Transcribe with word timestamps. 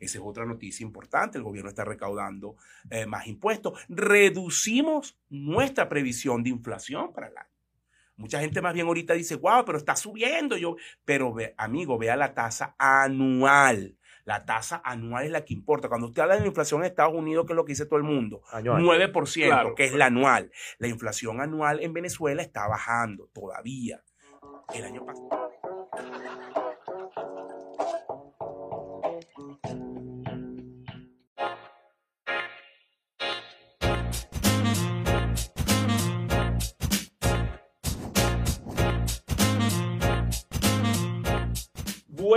Esa 0.00 0.18
es 0.18 0.24
otra 0.24 0.46
noticia 0.46 0.82
importante. 0.82 1.38
El 1.38 1.44
gobierno 1.44 1.68
está 1.68 1.84
recaudando 1.84 2.56
eh, 2.90 3.06
más 3.06 3.26
impuestos. 3.26 3.78
Reducimos 3.88 5.18
nuestra 5.28 5.88
previsión 5.88 6.42
de 6.42 6.50
inflación 6.50 7.12
para 7.12 7.28
el 7.28 7.36
año. 7.36 7.50
Mucha 8.16 8.40
gente 8.40 8.60
más 8.60 8.74
bien 8.74 8.86
ahorita 8.86 9.14
dice, 9.14 9.36
wow, 9.36 9.64
pero 9.64 9.78
está 9.78 9.96
subiendo. 9.96 10.56
Yo, 10.56 10.76
pero 11.04 11.32
ve, 11.32 11.54
amigo, 11.56 11.98
vea 11.98 12.16
la 12.16 12.34
tasa 12.34 12.74
anual. 12.78 13.96
La 14.24 14.44
tasa 14.44 14.80
anual 14.84 15.24
es 15.24 15.30
la 15.30 15.44
que 15.44 15.54
importa. 15.54 15.88
Cuando 15.88 16.08
usted 16.08 16.22
habla 16.22 16.34
de 16.34 16.42
la 16.42 16.46
inflación 16.46 16.80
en 16.80 16.86
Estados 16.86 17.14
Unidos, 17.14 17.46
que 17.46 17.52
es 17.52 17.56
lo 17.56 17.64
que 17.64 17.72
dice 17.72 17.86
todo 17.86 17.98
el 17.98 18.04
mundo, 18.04 18.42
9%, 18.52 19.74
que 19.74 19.84
es 19.84 19.94
la 19.94 20.06
anual. 20.06 20.50
La 20.78 20.88
inflación 20.88 21.40
anual 21.40 21.80
en 21.80 21.92
Venezuela 21.92 22.42
está 22.42 22.66
bajando 22.68 23.28
todavía. 23.32 24.02
El 24.74 24.84
año 24.84 25.04
pasado. 25.04 25.39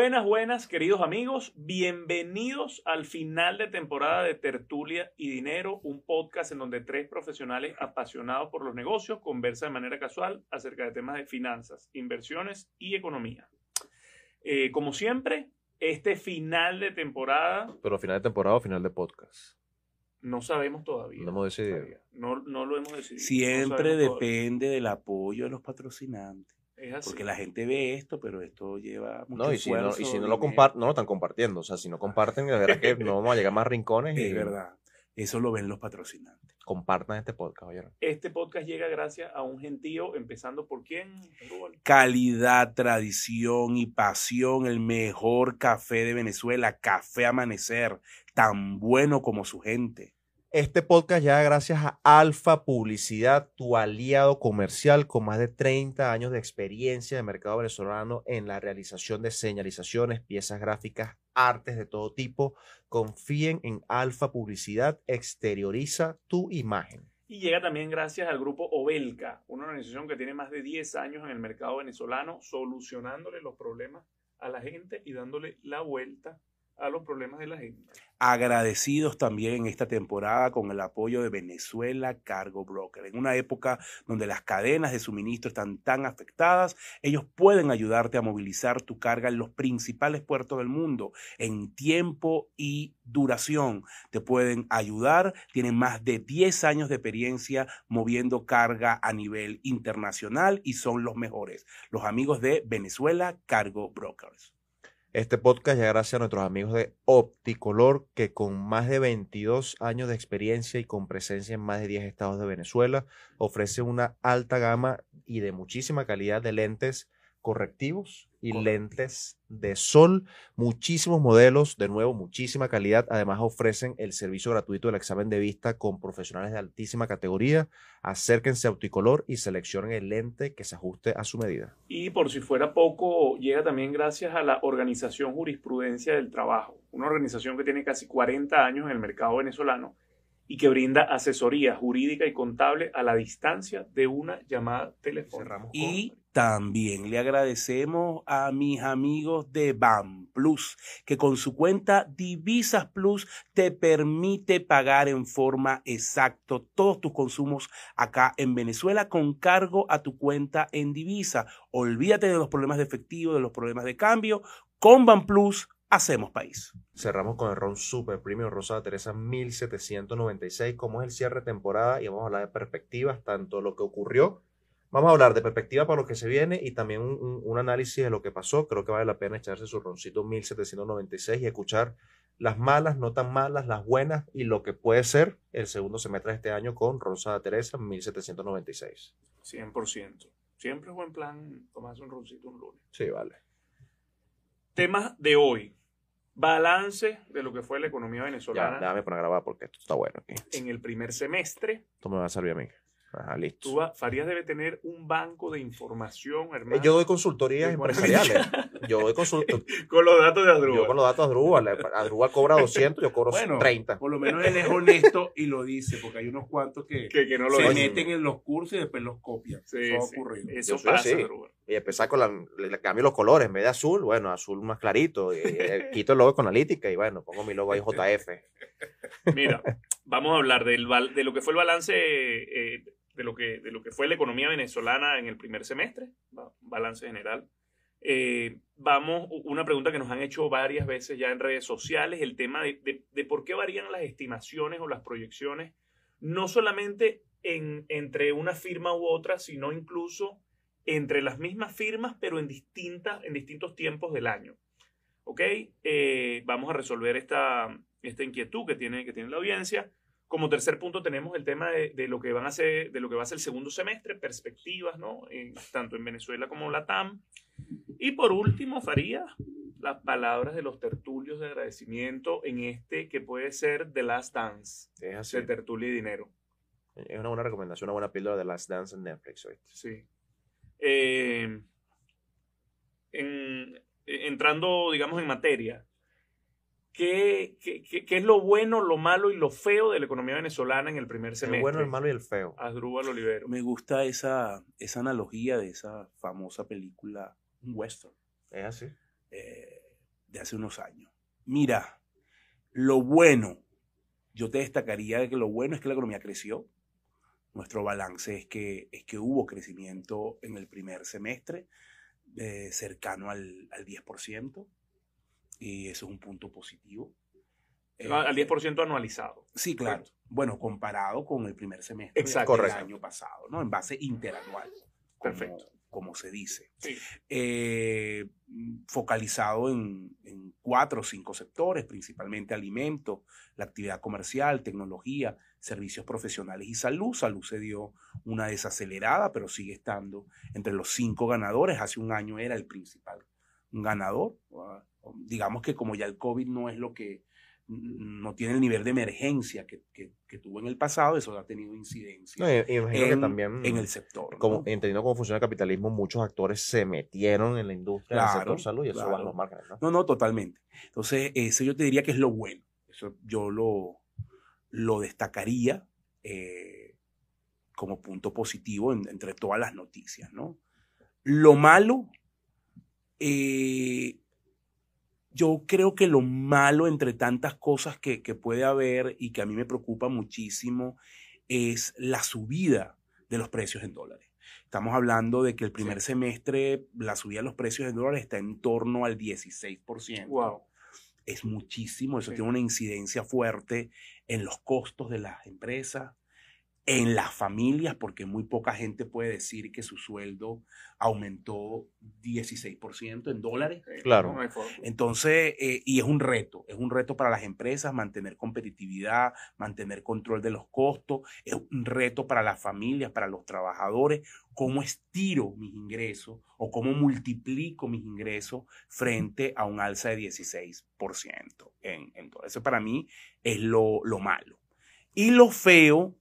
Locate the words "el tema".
242.22-242.62, 261.36-261.70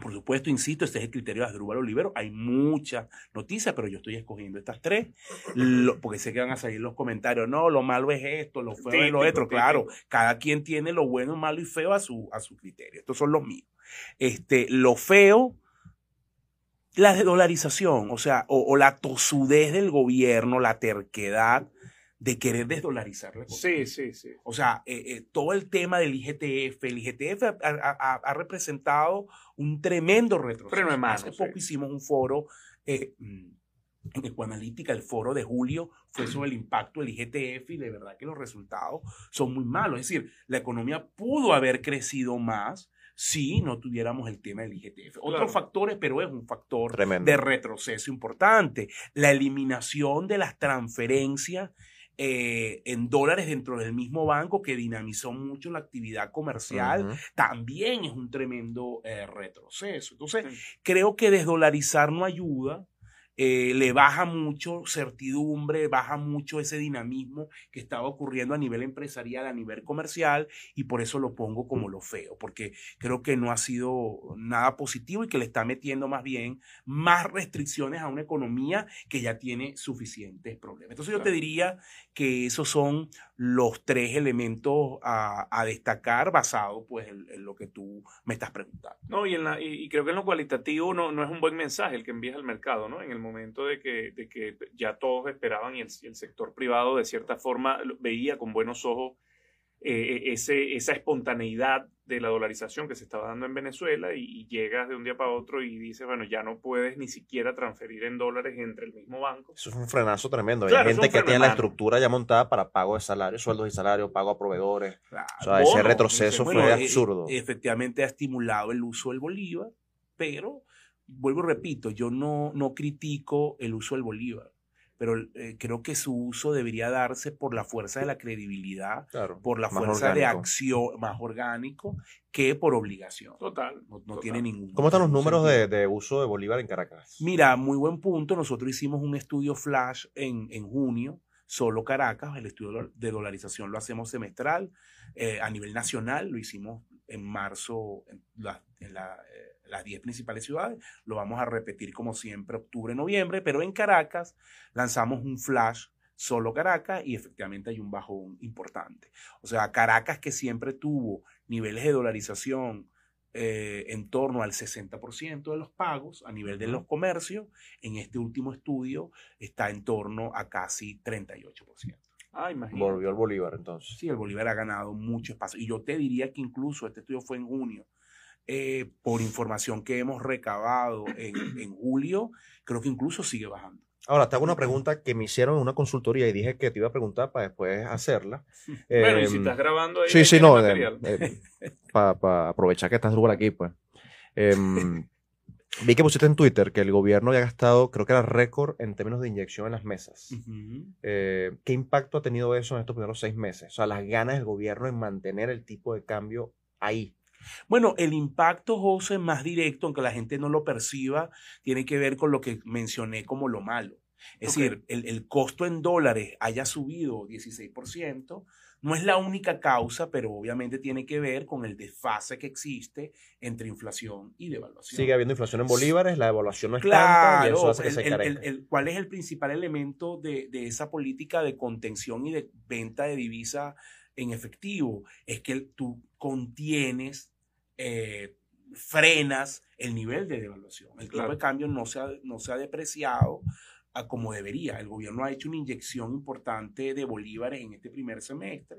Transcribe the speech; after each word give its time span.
por 0.00 0.12
supuesto, 0.12 0.50
insisto, 0.50 0.84
este 0.84 0.98
es 0.98 1.04
el 1.04 1.10
criterio 1.10 1.42
de 1.42 1.48
Asdrúbal 1.48 1.78
Olivero. 1.78 2.12
Hay 2.14 2.30
muchas 2.30 3.08
noticias, 3.32 3.74
pero 3.74 3.88
yo 3.88 3.96
estoy 3.98 4.16
escogiendo 4.16 4.58
estas 4.58 4.80
tres, 4.82 5.08
lo- 5.54 6.00
porque 6.00 6.18
sé 6.18 6.32
que 6.32 6.40
van 6.40 6.50
a 6.50 6.56
salir 6.56 6.80
los 6.80 6.94
comentarios. 6.94 7.48
No, 7.48 7.70
lo 7.70 7.82
malo 7.82 8.10
es 8.10 8.22
esto, 8.22 8.62
lo 8.62 8.74
feo 8.76 9.04
es 9.04 9.10
lo 9.12 9.20
otro. 9.20 9.48
Claro, 9.48 9.86
cada 10.08 10.38
quien 10.38 10.64
tiene 10.64 10.92
lo 10.92 11.06
bueno, 11.08 11.34
malo 11.36 11.60
y 11.60 11.64
feo 11.64 11.92
a 11.94 12.00
su, 12.00 12.28
a 12.32 12.40
su 12.40 12.56
criterio. 12.56 13.00
Estos 13.00 13.16
son 13.16 13.32
los 13.32 13.42
míos. 13.46 13.66
Este, 14.18 14.66
lo 14.68 14.96
feo, 14.96 15.56
la 16.94 17.14
desdolarización, 17.14 18.10
o 18.10 18.18
sea, 18.18 18.44
o, 18.48 18.60
o 18.66 18.76
la 18.76 18.96
tosudez 18.96 19.72
del 19.72 19.90
gobierno, 19.90 20.60
la 20.60 20.78
terquedad 20.78 21.68
de 22.18 22.38
querer 22.38 22.66
desdolarizar 22.66 23.36
la 23.36 23.42
economía. 23.44 23.84
Sí, 23.84 23.86
sí, 23.86 24.12
sí. 24.14 24.30
O 24.44 24.52
sea, 24.52 24.82
eh, 24.86 25.02
eh, 25.16 25.26
todo 25.32 25.52
el 25.52 25.68
tema 25.68 25.98
del 25.98 26.14
IGTF, 26.14 26.82
el 26.84 26.98
IGTF 26.98 27.42
ha, 27.42 27.56
ha- 27.62 27.96
ha- 28.00 28.20
ha 28.24 28.34
representado 28.34 29.26
un 29.56 29.80
tremendo 29.82 30.38
retroceso. 30.38 30.84
Mano, 30.96 31.06
Hace 31.08 31.30
sí. 31.32 31.36
poco 31.38 31.52
hicimos 31.58 31.90
un 31.90 32.00
foro 32.00 32.46
eh, 32.86 33.14
mm, 33.18 33.50
en 34.14 34.24
Ecoanalítica, 34.24 34.92
el 34.92 35.02
foro 35.02 35.34
de 35.34 35.42
julio 35.42 35.90
fue 36.12 36.28
sobre 36.28 36.48
el 36.50 36.54
impacto 36.54 37.00
del 37.00 37.08
IGTF 37.10 37.68
y 37.70 37.76
de 37.76 37.90
verdad 37.90 38.16
que 38.16 38.24
los 38.24 38.38
resultados 38.38 39.00
son 39.32 39.52
muy 39.52 39.64
malos. 39.64 40.00
Es 40.00 40.08
decir, 40.08 40.32
la 40.46 40.58
economía 40.58 41.06
pudo 41.16 41.52
haber 41.52 41.82
crecido 41.82 42.38
más 42.38 42.90
si 43.16 43.60
no 43.62 43.80
tuviéramos 43.80 44.28
el 44.28 44.40
tema 44.40 44.62
del 44.62 44.74
IGTF. 44.74 45.16
Otros 45.18 45.34
Claro. 45.34 45.48
factores, 45.48 45.96
pero 46.00 46.22
es 46.22 46.30
un 46.30 46.46
factor 46.46 46.92
Tremendo. 46.92 47.28
de 47.30 47.36
retroceso 47.36 48.10
importante. 48.12 48.88
La 49.14 49.32
eliminación 49.32 50.28
de 50.28 50.38
las 50.38 50.56
transferencias 50.58 51.70
eh, 52.18 52.82
en 52.86 53.08
dólares 53.08 53.46
dentro 53.46 53.78
del 53.78 53.92
mismo 53.92 54.24
banco 54.24 54.62
que 54.62 54.74
dinamizó 54.76 55.32
mucho 55.32 55.70
la 55.70 55.80
actividad 55.80 56.30
comercial, 56.32 57.18
también 57.34 58.04
es 58.04 58.12
un 58.12 58.30
tremendo 58.30 59.00
eh, 59.04 59.26
retroceso. 59.26 60.14
Entonces, 60.14 60.46
Sí. 60.46 60.78
creo 60.82 61.14
que 61.16 61.30
desdolarizar 61.30 62.10
no 62.12 62.24
ayuda. 62.24 62.86
Eh, 63.36 63.72
le 63.74 63.92
baja 63.92 64.24
mucho 64.24 64.82
certidumbre, 64.86 65.88
baja 65.88 66.16
mucho 66.16 66.60
ese 66.60 66.78
dinamismo 66.78 67.48
que 67.70 67.80
estaba 67.80 68.08
ocurriendo 68.08 68.54
a 68.54 68.58
nivel 68.58 68.82
empresarial, 68.82 69.46
a 69.46 69.52
nivel 69.52 69.84
comercial, 69.84 70.48
y 70.74 70.84
por 70.84 71.00
eso 71.00 71.18
lo 71.18 71.34
pongo 71.34 71.68
como 71.68 71.88
lo 71.88 72.00
feo, 72.00 72.36
porque 72.38 72.72
creo 72.98 73.22
que 73.22 73.36
no 73.36 73.50
ha 73.50 73.56
sido 73.56 74.34
nada 74.36 74.76
positivo 74.76 75.24
y 75.24 75.28
que 75.28 75.38
le 75.38 75.44
está 75.44 75.64
metiendo 75.64 76.08
más 76.08 76.22
bien 76.22 76.60
más 76.84 77.30
restricciones 77.30 78.00
a 78.00 78.08
una 78.08 78.22
economía 78.22 78.86
que 79.08 79.20
ya 79.20 79.38
tiene 79.38 79.76
suficientes 79.76 80.56
problemas. 80.56 80.92
Entonces 80.92 81.12
yo 81.12 81.22
te 81.22 81.30
diría 81.30 81.78
que 82.14 82.46
esos 82.46 82.68
son 82.68 83.08
los 83.36 83.84
tres 83.84 84.16
elementos 84.16 84.98
a, 85.02 85.46
a 85.50 85.64
destacar 85.64 86.32
basado 86.32 86.86
pues 86.86 87.08
en, 87.08 87.26
en 87.30 87.44
lo 87.44 87.54
que 87.54 87.66
tú 87.66 88.02
me 88.24 88.34
estás 88.34 88.50
preguntando. 88.50 88.98
No, 89.08 89.26
y, 89.26 89.34
en 89.34 89.44
la, 89.44 89.60
y, 89.60 89.84
y 89.84 89.88
creo 89.88 90.04
que 90.04 90.10
en 90.10 90.16
lo 90.16 90.24
cualitativo 90.24 90.94
no, 90.94 91.12
no 91.12 91.22
es 91.22 91.30
un 91.30 91.40
buen 91.40 91.54
mensaje 91.54 91.96
el 91.96 92.04
que 92.04 92.12
envías 92.12 92.36
al 92.36 92.44
mercado, 92.44 92.88
¿no? 92.88 93.02
En 93.02 93.10
el 93.10 93.18
momento 93.26 93.66
de 93.66 93.78
que, 93.80 94.12
de 94.12 94.28
que 94.28 94.56
ya 94.74 94.96
todos 94.96 95.28
esperaban 95.30 95.76
y 95.76 95.80
el, 95.80 95.88
el 96.02 96.14
sector 96.14 96.54
privado 96.54 96.96
de 96.96 97.04
cierta 97.04 97.36
forma 97.36 97.80
veía 98.00 98.38
con 98.38 98.52
buenos 98.52 98.84
ojos 98.84 99.16
eh, 99.82 100.32
ese, 100.32 100.74
esa 100.74 100.92
espontaneidad 100.94 101.86
de 102.06 102.20
la 102.20 102.28
dolarización 102.28 102.88
que 102.88 102.94
se 102.94 103.04
estaba 103.04 103.28
dando 103.28 103.46
en 103.46 103.52
Venezuela 103.54 104.14
y, 104.14 104.22
y 104.24 104.46
llegas 104.46 104.88
de 104.88 104.96
un 104.96 105.04
día 105.04 105.16
para 105.16 105.30
otro 105.30 105.62
y 105.62 105.76
dices, 105.76 106.06
bueno, 106.06 106.24
ya 106.24 106.42
no 106.42 106.60
puedes 106.60 106.96
ni 106.96 107.08
siquiera 107.08 107.54
transferir 107.54 108.04
en 108.04 108.16
dólares 108.16 108.54
entre 108.58 108.86
el 108.86 108.94
mismo 108.94 109.20
banco. 109.20 109.52
Eso 109.54 109.70
es 109.70 109.76
un 109.76 109.86
frenazo 109.88 110.30
tremendo. 110.30 110.66
Claro, 110.66 110.88
Hay 110.88 110.94
gente 110.94 111.10
que 111.10 111.22
tiene 111.22 111.40
la 111.40 111.48
estructura 111.48 111.98
ya 111.98 112.08
montada 112.08 112.48
para 112.48 112.70
pago 112.70 112.94
de 112.94 113.00
salarios, 113.00 113.42
sueldos 113.42 113.68
y 113.68 113.70
salarios, 113.72 114.10
pago 114.12 114.30
a 114.30 114.38
proveedores. 114.38 114.98
Claro. 115.08 115.26
O 115.40 115.44
sea, 115.44 115.60
ese 115.60 115.70
bono, 115.72 115.82
retroceso 115.82 116.26
ese- 116.42 116.44
fue 116.44 116.54
Bueno, 116.54 116.68
eh, 116.68 116.72
absurdo. 116.84 117.26
efectivamente 117.28 118.02
ha 118.02 118.06
estimulado 118.06 118.72
el 118.72 118.82
uso 118.82 119.10
del 119.10 119.20
bolívar, 119.20 119.68
pero 120.16 120.62
vuelvo 121.06 121.40
y 121.40 121.46
repito, 121.46 121.90
yo 121.90 122.10
no, 122.10 122.52
no 122.54 122.74
critico 122.74 123.56
el 123.60 123.74
uso 123.74 123.94
del 123.94 124.02
bolívar. 124.02 124.52
pero 124.98 125.14
eh, 125.34 125.56
creo 125.58 125.82
que 125.82 125.94
su 125.94 126.14
uso 126.16 126.52
debería 126.52 126.88
darse 126.88 127.30
por 127.30 127.54
la 127.54 127.64
fuerza 127.64 128.00
de 128.00 128.06
la 128.06 128.16
credibilidad, 128.16 129.06
Claro, 129.08 129.38
por 129.42 129.58
la 129.60 129.68
fuerza 129.68 130.14
de 130.14 130.24
acción 130.24 130.98
más 130.98 131.18
orgánico 131.20 131.96
que 132.32 132.54
por 132.54 132.74
obligación. 132.74 133.36
Total. 133.38 133.74
No, 133.88 133.98
no 133.98 134.04
total. 134.04 134.20
tiene 134.22 134.40
ningún. 134.42 134.72
¿Cómo 134.72 134.88
están 134.88 135.02
los 135.02 135.10
números 135.10 135.44
de, 135.46 135.68
de 135.68 135.86
uso 135.86 136.20
de 136.20 136.26
Bolívar 136.26 136.60
en 136.60 136.66
Caracas? 136.66 137.16
Mira, 137.20 137.56
muy 137.56 137.76
buen 137.76 138.00
punto. 138.00 138.36
Nosotros 138.36 138.70
hicimos 138.70 139.02
un 139.02 139.14
estudio 139.16 139.54
flash 139.54 140.06
en, 140.14 140.48
en 140.50 140.66
junio, 140.66 141.20
solo 141.44 141.84
Caracas. 141.84 142.34
El 142.38 142.46
estudio 142.46 142.90
de 142.94 143.10
dolarización 143.10 143.70
lo 143.70 143.76
hacemos 143.78 144.08
semestral. 144.10 144.70
Eh, 145.14 145.40
a 145.42 145.50
nivel 145.50 145.74
nacional 145.74 146.30
lo 146.30 146.38
hicimos 146.38 146.82
en 147.06 147.22
marzo 147.22 148.02
en, 148.10 148.22
la- 148.36 148.64
en 148.80 148.94
la, 148.94 149.14
eh, 149.14 149.55
las 149.68 149.84
10 149.84 150.00
principales 150.00 150.44
ciudades. 150.44 150.78
Lo 151.04 151.16
vamos 151.16 151.40
a 151.40 151.44
repetir 151.44 151.92
como 151.92 152.14
siempre, 152.14 152.56
octubre, 152.56 152.94
noviembre. 152.94 153.42
Pero 153.42 153.62
en 153.62 153.72
Caracas 153.72 154.36
lanzamos 154.72 155.24
un 155.24 155.38
flash 155.38 155.86
solo 156.16 156.54
Caracas 156.54 157.02
y 157.04 157.14
efectivamente 157.14 157.70
hay 157.70 157.78
un 157.78 157.90
bajón 157.90 158.38
importante. 158.40 159.10
O 159.42 159.46
sea, 159.46 159.70
Caracas 159.70 160.18
que 160.18 160.32
siempre 160.32 160.72
tuvo 160.72 161.22
niveles 161.46 161.84
de 161.84 161.92
dolarización 161.92 162.88
eh, 163.38 163.92
en 163.92 164.08
torno 164.08 164.42
al 164.42 164.52
60% 164.52 165.50
de 165.50 165.58
los 165.58 165.70
pagos 165.70 166.24
a 166.26 166.32
nivel 166.32 166.58
de 166.58 166.68
los 166.68 166.86
comercios, 166.86 167.46
en 167.82 167.96
este 167.96 168.18
último 168.18 168.54
estudio 168.54 169.10
está 169.38 169.68
en 169.68 169.84
torno 169.84 170.34
a 170.34 170.48
casi 170.48 171.02
38%. 171.02 171.94
Ah, 172.32 172.50
imagínate. 172.50 172.82
Volvió 172.82 173.10
el 173.10 173.14
Bolívar 173.14 173.54
entonces. 173.54 173.98
Sí, 173.98 174.08
el 174.08 174.16
Bolívar 174.16 174.48
ha 174.48 174.54
ganado 174.54 174.94
mucho 174.94 175.34
espacio. 175.34 175.60
Y 175.60 175.66
yo 175.66 175.82
te 175.82 175.98
diría 175.98 176.32
que 176.32 176.40
incluso 176.40 176.86
este 176.86 177.00
estudio 177.00 177.20
fue 177.20 177.36
en 177.36 177.46
junio. 177.46 177.86
Eh, 178.48 178.92
por 179.02 179.20
información 179.22 179.82
que 179.82 179.98
hemos 179.98 180.22
recabado 180.22 181.04
en, 181.16 181.34
en 181.58 181.74
julio, 181.74 182.30
creo 182.64 182.80
que 182.80 182.88
incluso 182.88 183.22
sigue 183.22 183.46
bajando. 183.46 183.82
Ahora, 184.08 184.28
te 184.28 184.36
hago 184.36 184.44
una 184.44 184.54
pregunta 184.54 185.02
que 185.02 185.14
me 185.16 185.24
hicieron 185.24 185.56
en 185.56 185.62
una 185.62 185.74
consultoría 185.74 186.28
y 186.28 186.32
dije 186.32 186.56
que 186.56 186.70
te 186.70 186.78
iba 186.78 186.86
a 186.88 186.92
preguntar 186.92 187.32
para 187.32 187.48
después 187.48 187.84
hacerla. 187.86 188.44
Bueno, 188.88 189.18
y 189.20 189.24
Em, 189.24 189.28
si 189.30 189.36
estás 189.38 189.56
grabando 189.56 190.02
ahí. 190.02 190.08
Sí, 190.08 190.24
sí, 190.24 190.38
no, 190.40 190.54
material. 190.54 191.00
para 191.92 192.48
aprovechar 192.48 192.88
que 192.88 192.96
estás 192.96 193.14
por 193.14 193.30
aquí, 193.30 193.50
pues. 193.50 193.72
Em, 194.36 195.08
vi 195.84 195.94
que 195.94 196.02
pusiste 196.04 196.26
en 196.26 196.36
Twitter 196.36 196.70
que 196.72 196.82
el 196.82 196.92
gobierno 196.92 197.30
había 197.30 197.40
gastado, 197.40 197.90
creo 197.90 198.06
que 198.06 198.12
era 198.12 198.22
récord 198.22 198.76
en 198.78 198.94
términos 198.94 199.20
de 199.20 199.28
inyección 199.28 199.66
en 199.66 199.72
las 199.72 199.84
mesas. 199.84 200.30
Eh, 201.02 201.56
¿Qué 201.64 201.72
impacto 201.72 202.18
ha 202.18 202.22
tenido 202.22 202.54
eso 202.54 202.74
en 202.76 202.80
estos 202.80 202.94
primeros 202.94 203.18
seis 203.18 203.34
meses? 203.34 203.72
O 203.72 203.74
sea, 203.74 203.86
las 203.86 204.04
ganas 204.06 204.36
del 204.36 204.44
gobierno 204.44 204.86
en 204.86 204.98
mantener 204.98 205.50
el 205.50 205.64
tipo 205.64 205.94
de 205.94 206.04
cambio 206.04 206.52
ahí. 206.78 207.16
Bueno, 207.68 207.94
el 207.98 208.12
impacto, 208.12 208.78
José, 208.78 209.18
más 209.18 209.44
directo, 209.44 209.86
aunque 209.86 210.02
la 210.02 210.12
gente 210.12 210.38
no 210.38 210.48
lo 210.48 210.64
perciba, 210.64 211.30
tiene 211.62 211.84
que 211.84 211.98
ver 211.98 212.16
con 212.16 212.30
lo 212.30 212.40
que 212.40 212.60
mencioné 212.64 213.24
como 213.24 213.48
lo 213.48 213.60
malo. 213.60 213.96
Es 214.40 214.54
decir, 214.56 214.82
el, 214.88 215.06
el 215.06 215.28
costo 215.28 215.66
en 215.66 215.82
dólares 215.82 216.36
haya 216.40 216.64
subido 216.64 217.26
16%, 217.28 218.44
no 218.82 218.94
es 218.94 219.04
la 219.04 219.16
única 219.16 219.60
causa, 219.60 220.10
pero 220.10 220.32
obviamente 220.32 220.78
tiene 220.78 221.06
que 221.06 221.20
ver 221.20 221.44
con 221.46 221.64
el 221.64 221.76
desfase 221.76 222.38
que 222.38 222.46
existe 222.46 223.12
entre 223.40 223.68
inflación 223.68 224.34
y 224.38 224.48
devaluación. 224.48 224.96
Sigue 224.98 225.12
habiendo 225.12 225.32
inflación 225.32 225.60
en 225.62 225.66
bolívares, 225.66 226.18
la 226.18 226.26
devaluación 226.26 226.72
no 226.72 226.76
es 226.78 226.82
tanta 226.82 226.92
y 226.92 227.40
Claro, 227.40 227.56
eso 227.56 227.70
hace 227.70 227.82
que 227.82 227.88
el- 227.88 227.94
se 227.94 228.00
el- 228.02 228.06
encarezca. 228.06 228.40
el- 228.40 228.46
el- 228.46 228.66
¿cuál 228.66 228.88
es 228.88 228.96
el 228.96 229.08
principal 229.08 229.50
elemento 229.50 230.18
de, 230.18 230.48
de 230.50 230.66
esa 230.66 230.90
política 230.90 231.42
de 231.42 231.56
contención 231.56 232.26
y 232.26 232.32
de 232.32 232.50
venta 232.66 233.04
de 233.04 233.16
divisa 233.16 233.76
en 234.14 234.32
efectivo? 234.32 235.04
Es 235.26 235.40
que 235.40 235.60
tú 235.60 236.02
contienes, 236.18 237.32
eh, 237.78 238.36
frenas 238.74 239.62
el 239.78 239.94
nivel 239.94 240.28
de 240.28 240.40
devaluación. 240.40 240.90
El 240.98 241.06
tipo 241.06 241.18
Claro. 241.18 241.32
de 241.32 241.38
cambio 241.38 241.68
no 241.68 241.86
se 241.86 242.00
ha, 242.00 242.08
no 242.24 242.38
se 242.38 242.52
ha 242.52 242.56
depreciado 242.56 243.42
a 243.94 244.06
como 244.06 244.32
debería. 244.32 244.78
El 244.78 244.88
gobierno 244.88 245.24
ha 245.24 245.30
hecho 245.32 245.48
una 245.48 245.56
inyección 245.56 246.12
importante 246.12 246.92
de 246.92 247.04
bolívares 247.06 247.62
en 247.62 247.72
este 247.72 247.88
primer 247.90 248.20
semestre, 248.20 248.76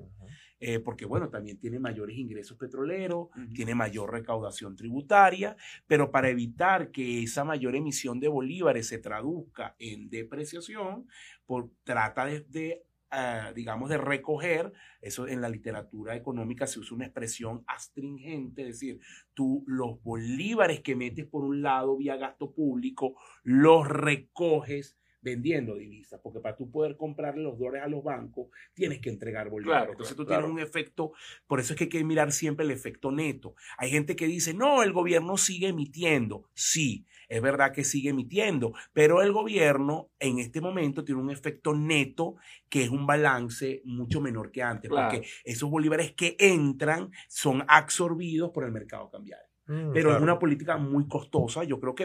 eh, 0.59 0.79
porque 0.79 1.05
bueno, 1.05 1.29
también 1.29 1.57
tiene 1.57 1.79
mayores 1.79 2.17
ingresos 2.17 2.55
petroleros, 2.55 3.29
tiene 3.55 3.73
mayor 3.73 4.11
recaudación 4.11 4.75
tributaria, 4.75 5.55
pero 5.87 6.11
para 6.11 6.29
evitar 6.29 6.91
que 6.91 7.23
esa 7.23 7.43
mayor 7.43 7.75
emisión 7.75 8.19
de 8.19 8.27
bolívares 8.27 8.87
se 8.87 8.99
traduzca 8.99 9.75
en 9.79 10.07
depreciación, 10.09 11.07
por, 11.47 11.71
trata 11.83 12.25
de, 12.25 12.41
de, 12.41 12.85
ah, 13.11 13.51
digamos, 13.55 13.89
de 13.89 13.97
recoger, 13.97 14.73
eso 15.01 15.27
en 15.27 15.41
la 15.41 15.49
literatura 15.49 16.15
económica 16.15 16.67
se 16.67 16.79
usa 16.79 16.95
una 16.95 17.05
expresión 17.05 17.63
astringente, 17.67 18.63
es 18.63 18.67
decir, 18.67 18.99
tú 19.33 19.63
los 19.67 20.01
bolívares 20.03 20.81
que 20.81 20.95
metes 20.95 21.25
por 21.25 21.43
un 21.43 21.61
lado 21.61 21.97
vía 21.97 22.17
gasto 22.17 22.53
público, 22.53 23.15
los 23.43 23.87
recoges 23.87 24.97
vendiendo 25.21 25.75
divisas, 25.75 26.21
porque 26.23 26.39
para 26.39 26.55
tú 26.55 26.71
poder 26.71 26.95
comprarle 26.95 27.43
los 27.43 27.57
dólares 27.59 27.85
a 27.85 27.89
los 27.89 28.03
bancos, 28.03 28.47
tienes 28.73 28.99
que 28.99 29.09
entregar 29.09 29.49
bolívares. 29.49 29.79
Claro, 29.79 29.91
Entonces 29.91 30.15
claro, 30.15 30.25
tú 30.25 30.33
tienes 30.33 30.49
un 30.49 30.59
efecto, 30.59 31.11
por 31.47 31.59
eso 31.59 31.73
es 31.73 31.77
que 31.77 31.85
hay 31.85 31.89
que 31.89 32.03
mirar 32.03 32.31
siempre 32.31 32.65
el 32.65 32.71
efecto 32.71 33.11
neto. 33.11 33.55
Hay 33.77 33.89
gente 33.89 34.15
que 34.15 34.27
dice, 34.27 34.53
no, 34.53 34.83
el 34.83 34.93
gobierno 34.93 35.35
sigue 35.37 35.67
emitiendo. 35.67 36.49
Sí, 36.53 37.05
es 37.29 37.41
verdad 37.41 37.71
que 37.73 37.83
sigue 37.83 38.09
emitiendo, 38.09 38.73
pero 38.93 39.21
el 39.21 39.31
gobierno 39.31 40.09
en 40.19 40.39
este 40.39 40.61
momento 40.61 41.03
tiene 41.03 41.21
un 41.21 41.29
efecto 41.29 41.73
neto 41.75 42.35
que 42.69 42.83
es 42.83 42.89
un 42.89 43.05
balance 43.07 43.81
mucho 43.85 44.21
menor 44.21 44.51
que 44.51 44.63
antes, 44.63 44.89
Claro. 44.89 45.09
porque 45.09 45.27
esos 45.43 45.69
bolívares 45.69 46.13
que 46.13 46.35
entran 46.39 47.11
son 47.27 47.63
absorbidos 47.67 48.51
por 48.51 48.63
el 48.63 48.71
mercado 48.71 49.09
cambiario. 49.09 49.45
Mm, 49.67 49.91
Pero 49.91 50.15
es 50.15 50.21
una 50.21 50.39
política 50.39 50.77
muy 50.77 51.07
costosa. 51.09 51.65
Yo 51.65 51.77
creo 51.81 51.93
que 51.93 52.03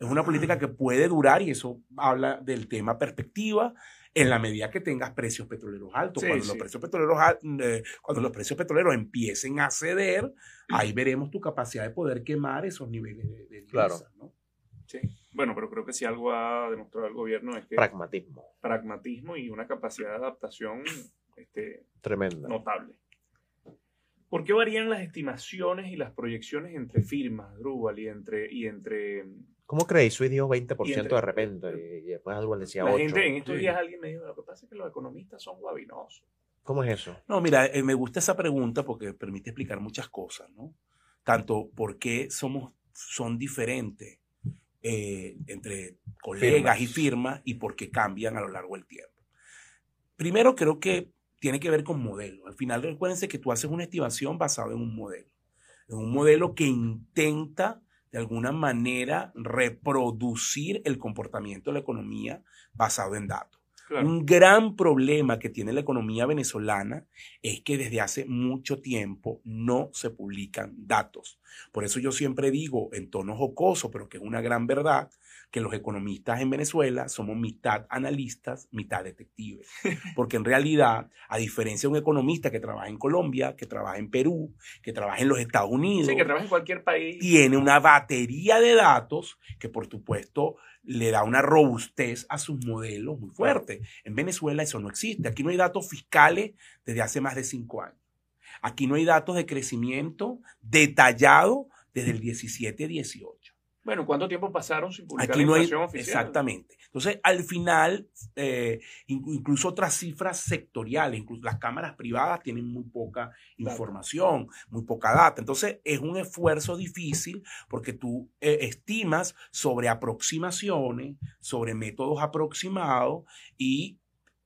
es 0.00 0.08
una 0.10 0.24
política 0.24 0.58
que 0.58 0.66
puede 0.66 1.06
durar 1.06 1.42
y 1.42 1.50
eso 1.50 1.80
habla 1.96 2.40
del 2.42 2.66
tema 2.66 2.98
perspectiva 2.98 3.72
en 4.14 4.30
la 4.30 4.40
medida 4.40 4.68
que 4.70 4.80
tengas 4.80 5.12
precios 5.12 5.46
petroleros 5.46 5.90
altos. 5.94 6.22
Sí, 6.22 6.26
cuando, 6.28 6.44
sí. 6.44 6.48
Los 6.50 6.56
precios 6.58 6.80
petroleros, 6.82 7.16
eh, 7.60 7.82
cuando 8.02 8.20
los 8.20 8.32
precios 8.32 8.56
petroleros 8.56 8.94
empiecen 8.94 9.60
a 9.60 9.70
ceder, 9.70 10.32
ahí 10.68 10.92
veremos 10.92 11.30
tu 11.30 11.40
capacidad 11.40 11.84
de 11.84 11.90
poder 11.90 12.24
quemar 12.24 12.66
esos 12.66 12.88
niveles 12.88 13.28
de, 13.30 13.46
de 13.46 13.64
Claro. 13.66 13.94
divisas, 13.94 14.12
¿no? 14.16 14.32
Sí. 14.86 14.98
Bueno, 15.32 15.54
pero 15.54 15.70
creo 15.70 15.84
que 15.84 15.92
si 15.92 16.04
algo 16.04 16.32
ha 16.32 16.68
demostrado 16.70 17.06
el 17.06 17.14
gobierno 17.14 17.56
es 17.56 17.66
que 17.66 17.76
Pragmatismo. 17.76 18.44
pragmatismo 18.60 19.36
y 19.36 19.48
una 19.50 19.66
capacidad 19.66 20.10
de 20.10 20.16
adaptación 20.16 20.82
este, 21.36 21.84
Tremenda. 22.00 22.48
notable. 22.48 22.94
¿Por 24.28 24.44
qué 24.44 24.52
varían 24.52 24.90
las 24.90 25.00
estimaciones 25.00 25.90
y 25.92 25.96
las 25.96 26.10
proyecciones 26.12 26.74
entre 26.74 27.02
firmas, 27.02 27.56
Drupal, 27.58 27.98
y 27.98 28.08
entre, 28.08 28.52
y 28.52 28.66
entre 28.66 29.24
¿Cómo 29.66 29.86
Credit 29.86 30.10
Suisse 30.12 30.30
dijo 30.30 30.48
20% 30.48 30.76
Y 30.88 30.92
entre- 30.92 31.14
de 31.14 31.20
repente? 31.20 31.68
Y, 32.02 32.08
y 32.08 32.10
después 32.12 32.36
Adwell 32.36 32.60
decía 32.60 32.84
la 32.84 32.90
8%. 32.92 32.98
gente? 32.98 33.26
En 33.26 33.34
estos 33.36 33.54
Sí. 33.54 33.60
días 33.60 33.76
alguien 33.76 34.00
me 34.00 34.08
dijo, 34.08 34.24
lo 34.26 34.34
que 34.34 34.42
pasa 34.42 34.66
es 34.66 34.70
que 34.70 34.76
los 34.76 34.88
economistas 34.88 35.42
son 35.42 35.58
guabinosos. 35.60 36.24
¿Cómo 36.62 36.82
es 36.84 36.90
eso? 36.92 37.16
No, 37.28 37.40
mira, 37.40 37.66
eh, 37.66 37.82
me 37.82 37.94
gusta 37.94 38.18
esa 38.18 38.36
pregunta 38.36 38.82
porque 38.84 39.12
permite 39.14 39.50
explicar 39.50 39.80
muchas 39.80 40.08
cosas, 40.08 40.50
¿no? 40.50 40.74
Tanto 41.22 41.70
por 41.74 41.98
qué 41.98 42.28
somos, 42.30 42.72
son 42.92 43.38
diferentes 43.38 44.18
eh, 44.86 45.38
entre 45.46 45.96
colegas 46.20 46.76
Firmas. 46.76 46.80
y 46.80 46.86
firmas 46.86 47.40
y 47.44 47.54
por 47.54 47.74
qué 47.74 47.90
cambian 47.90 48.36
a 48.36 48.42
lo 48.42 48.48
largo 48.48 48.74
del 48.74 48.84
tiempo. 48.84 49.14
Primero, 50.14 50.54
creo 50.54 50.78
que 50.78 51.10
tiene 51.40 51.58
que 51.58 51.70
ver 51.70 51.84
con 51.84 52.02
modelos. 52.02 52.46
Al 52.46 52.54
final, 52.54 52.82
recuérdense 52.82 53.26
que 53.26 53.38
tú 53.38 53.50
haces 53.50 53.70
una 53.70 53.84
estimación 53.84 54.36
basada 54.36 54.72
en 54.72 54.80
un 54.82 54.94
modelo. 54.94 55.30
En 55.88 55.96
un 55.96 56.12
modelo 56.12 56.54
que 56.54 56.66
intenta, 56.66 57.82
de 58.12 58.18
alguna 58.18 58.52
manera, 58.52 59.32
reproducir 59.34 60.82
el 60.84 60.98
comportamiento 60.98 61.70
de 61.70 61.74
la 61.74 61.80
economía 61.80 62.42
basado 62.74 63.16
en 63.16 63.26
datos. 63.26 63.63
Claro. 63.94 64.08
Un 64.08 64.26
gran 64.26 64.74
problema 64.74 65.38
que 65.38 65.50
tiene 65.50 65.72
la 65.72 65.78
economía 65.80 66.26
venezolana 66.26 67.06
es 67.42 67.60
que 67.60 67.78
desde 67.78 68.00
hace 68.00 68.24
mucho 68.24 68.80
tiempo 68.80 69.40
no 69.44 69.90
se 69.92 70.10
publican 70.10 70.74
datos. 70.76 71.38
Por 71.70 71.84
eso 71.84 72.00
yo 72.00 72.10
siempre 72.10 72.50
digo 72.50 72.88
en 72.92 73.08
tono 73.08 73.36
jocoso, 73.36 73.92
pero 73.92 74.08
que 74.08 74.16
es 74.16 74.22
una 74.24 74.40
gran 74.40 74.66
verdad, 74.66 75.10
que 75.52 75.60
los 75.60 75.72
economistas 75.72 76.40
en 76.40 76.50
Venezuela 76.50 77.08
somos 77.08 77.36
mitad 77.36 77.86
analistas, 77.88 78.66
mitad 78.72 79.04
detectives. 79.04 79.70
Porque 80.16 80.36
en 80.36 80.44
realidad, 80.44 81.08
a 81.28 81.38
diferencia 81.38 81.86
de 81.86 81.92
un 81.92 81.96
economista 81.96 82.50
que 82.50 82.58
trabaja 82.58 82.88
en 82.88 82.98
Colombia, 82.98 83.54
que 83.54 83.66
trabaja 83.66 83.98
en 83.98 84.10
Perú, 84.10 84.52
que 84.82 84.92
trabaja 84.92 85.22
en 85.22 85.28
los 85.28 85.38
Estados 85.38 85.70
Unidos, 85.70 86.08
Sí, 86.08 86.16
que 86.16 86.24
trabaja 86.24 86.42
en 86.42 86.48
cualquier 86.48 86.82
país. 86.82 87.20
tiene 87.20 87.56
una 87.56 87.78
batería 87.78 88.58
de 88.58 88.74
datos 88.74 89.38
que 89.60 89.68
por 89.68 89.88
supuesto 89.88 90.56
le 90.84 91.10
da 91.10 91.24
una 91.24 91.42
robustez 91.42 92.26
a 92.28 92.38
sus 92.38 92.64
modelos 92.64 93.18
muy 93.18 93.30
fuerte. 93.30 93.82
En 94.04 94.14
Venezuela 94.14 94.62
eso 94.62 94.80
no 94.80 94.88
existe. 94.88 95.28
Aquí 95.28 95.42
no 95.42 95.50
hay 95.50 95.56
datos 95.56 95.88
fiscales 95.88 96.52
desde 96.84 97.02
hace 97.02 97.20
más 97.20 97.34
de 97.34 97.44
cinco 97.44 97.82
años. 97.82 97.98
Aquí 98.62 98.86
no 98.86 98.94
hay 98.94 99.04
datos 99.04 99.36
de 99.36 99.46
crecimiento 99.46 100.40
detallado 100.62 101.68
desde 101.92 102.10
el 102.10 102.20
17-18. 102.20 103.43
Bueno, 103.84 104.06
¿cuánto 104.06 104.26
tiempo 104.28 104.50
pasaron 104.50 104.90
sin 104.92 105.06
publicar 105.06 105.30
Aquí 105.36 105.40
la 105.40 105.46
no 105.46 105.54
hay, 105.54 105.64
oficial? 105.72 106.00
exactamente. 106.00 106.76
Entonces, 106.86 107.20
al 107.22 107.42
final, 107.44 108.08
eh, 108.34 108.80
in- 109.08 109.22
incluso 109.26 109.68
otras 109.68 109.92
cifras 109.94 110.40
sectoriales, 110.40 111.20
incluso 111.20 111.42
las 111.42 111.58
cámaras 111.58 111.94
privadas 111.94 112.42
tienen 112.42 112.66
muy 112.66 112.84
poca 112.84 113.30
información, 113.58 114.48
muy 114.70 114.84
poca 114.84 115.12
data. 115.12 115.42
Entonces, 115.42 115.80
es 115.84 115.98
un 116.00 116.16
esfuerzo 116.16 116.76
difícil 116.76 117.42
porque 117.68 117.92
tú 117.92 118.30
eh, 118.40 118.58
estimas 118.62 119.34
sobre 119.50 119.88
aproximaciones, 119.88 121.16
sobre 121.40 121.74
métodos 121.74 122.22
aproximados 122.22 123.24
y 123.58 123.98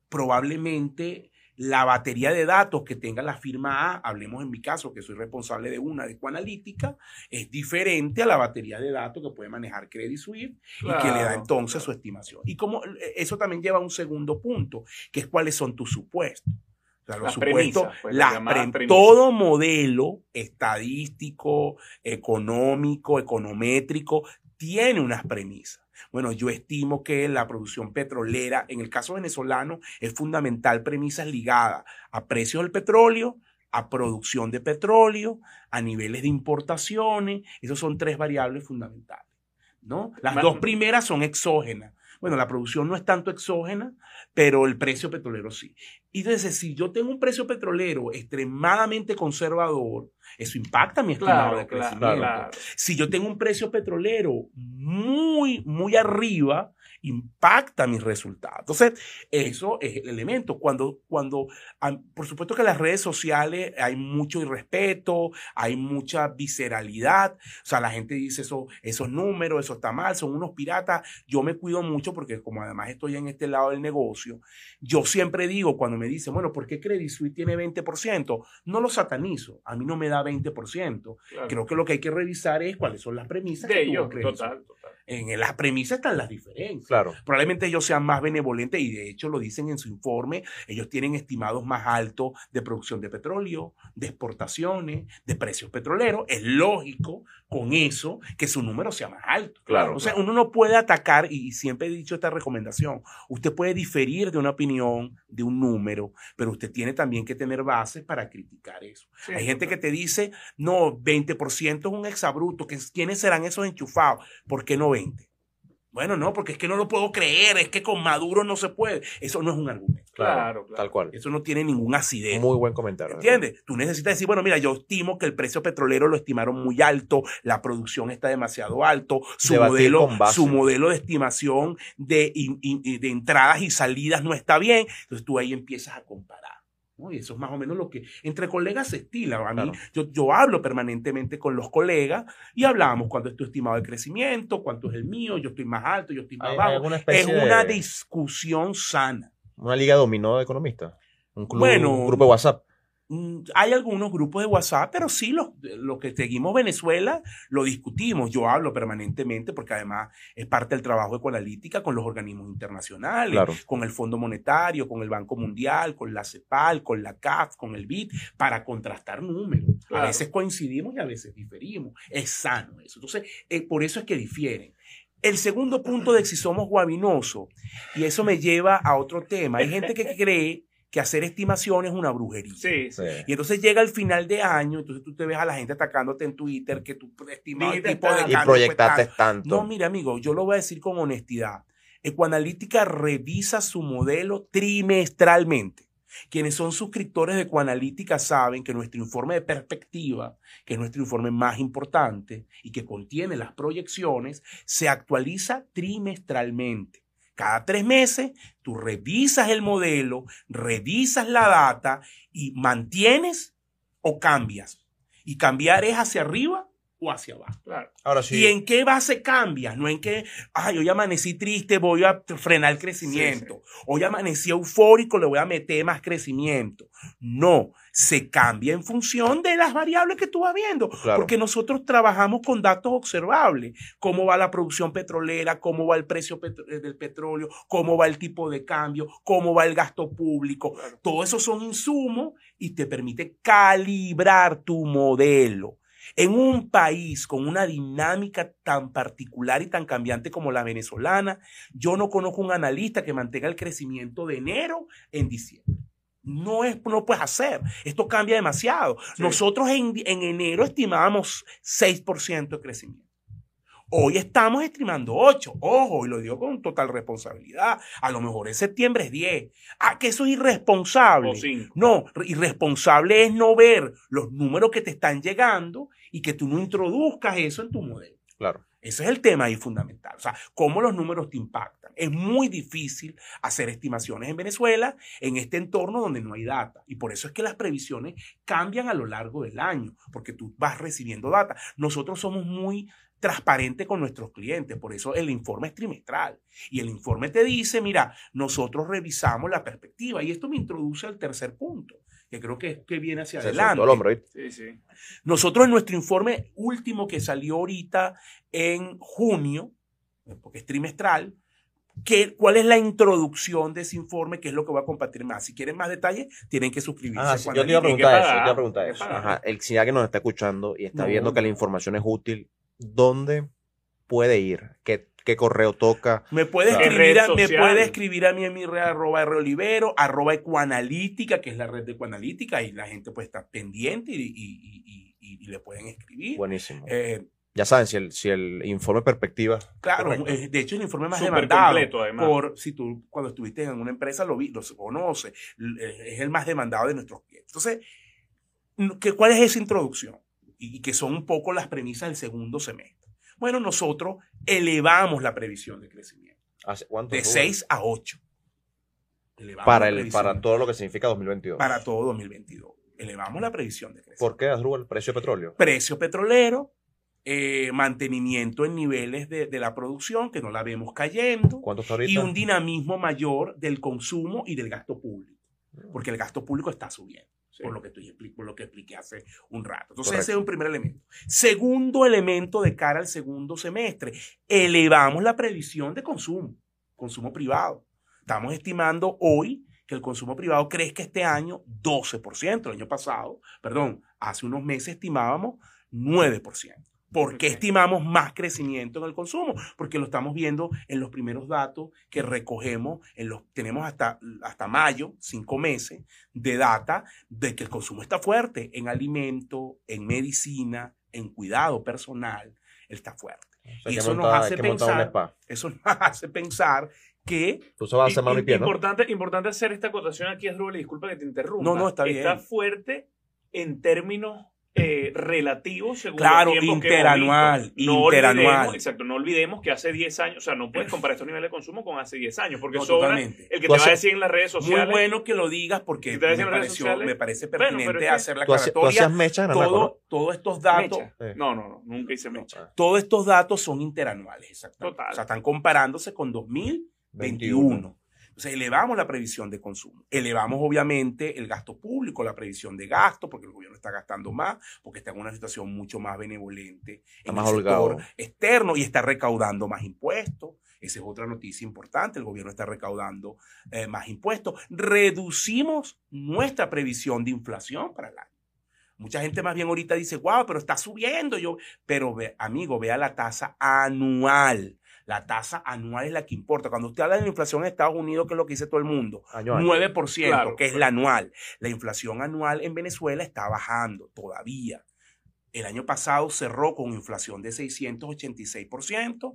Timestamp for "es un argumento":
119.52-120.12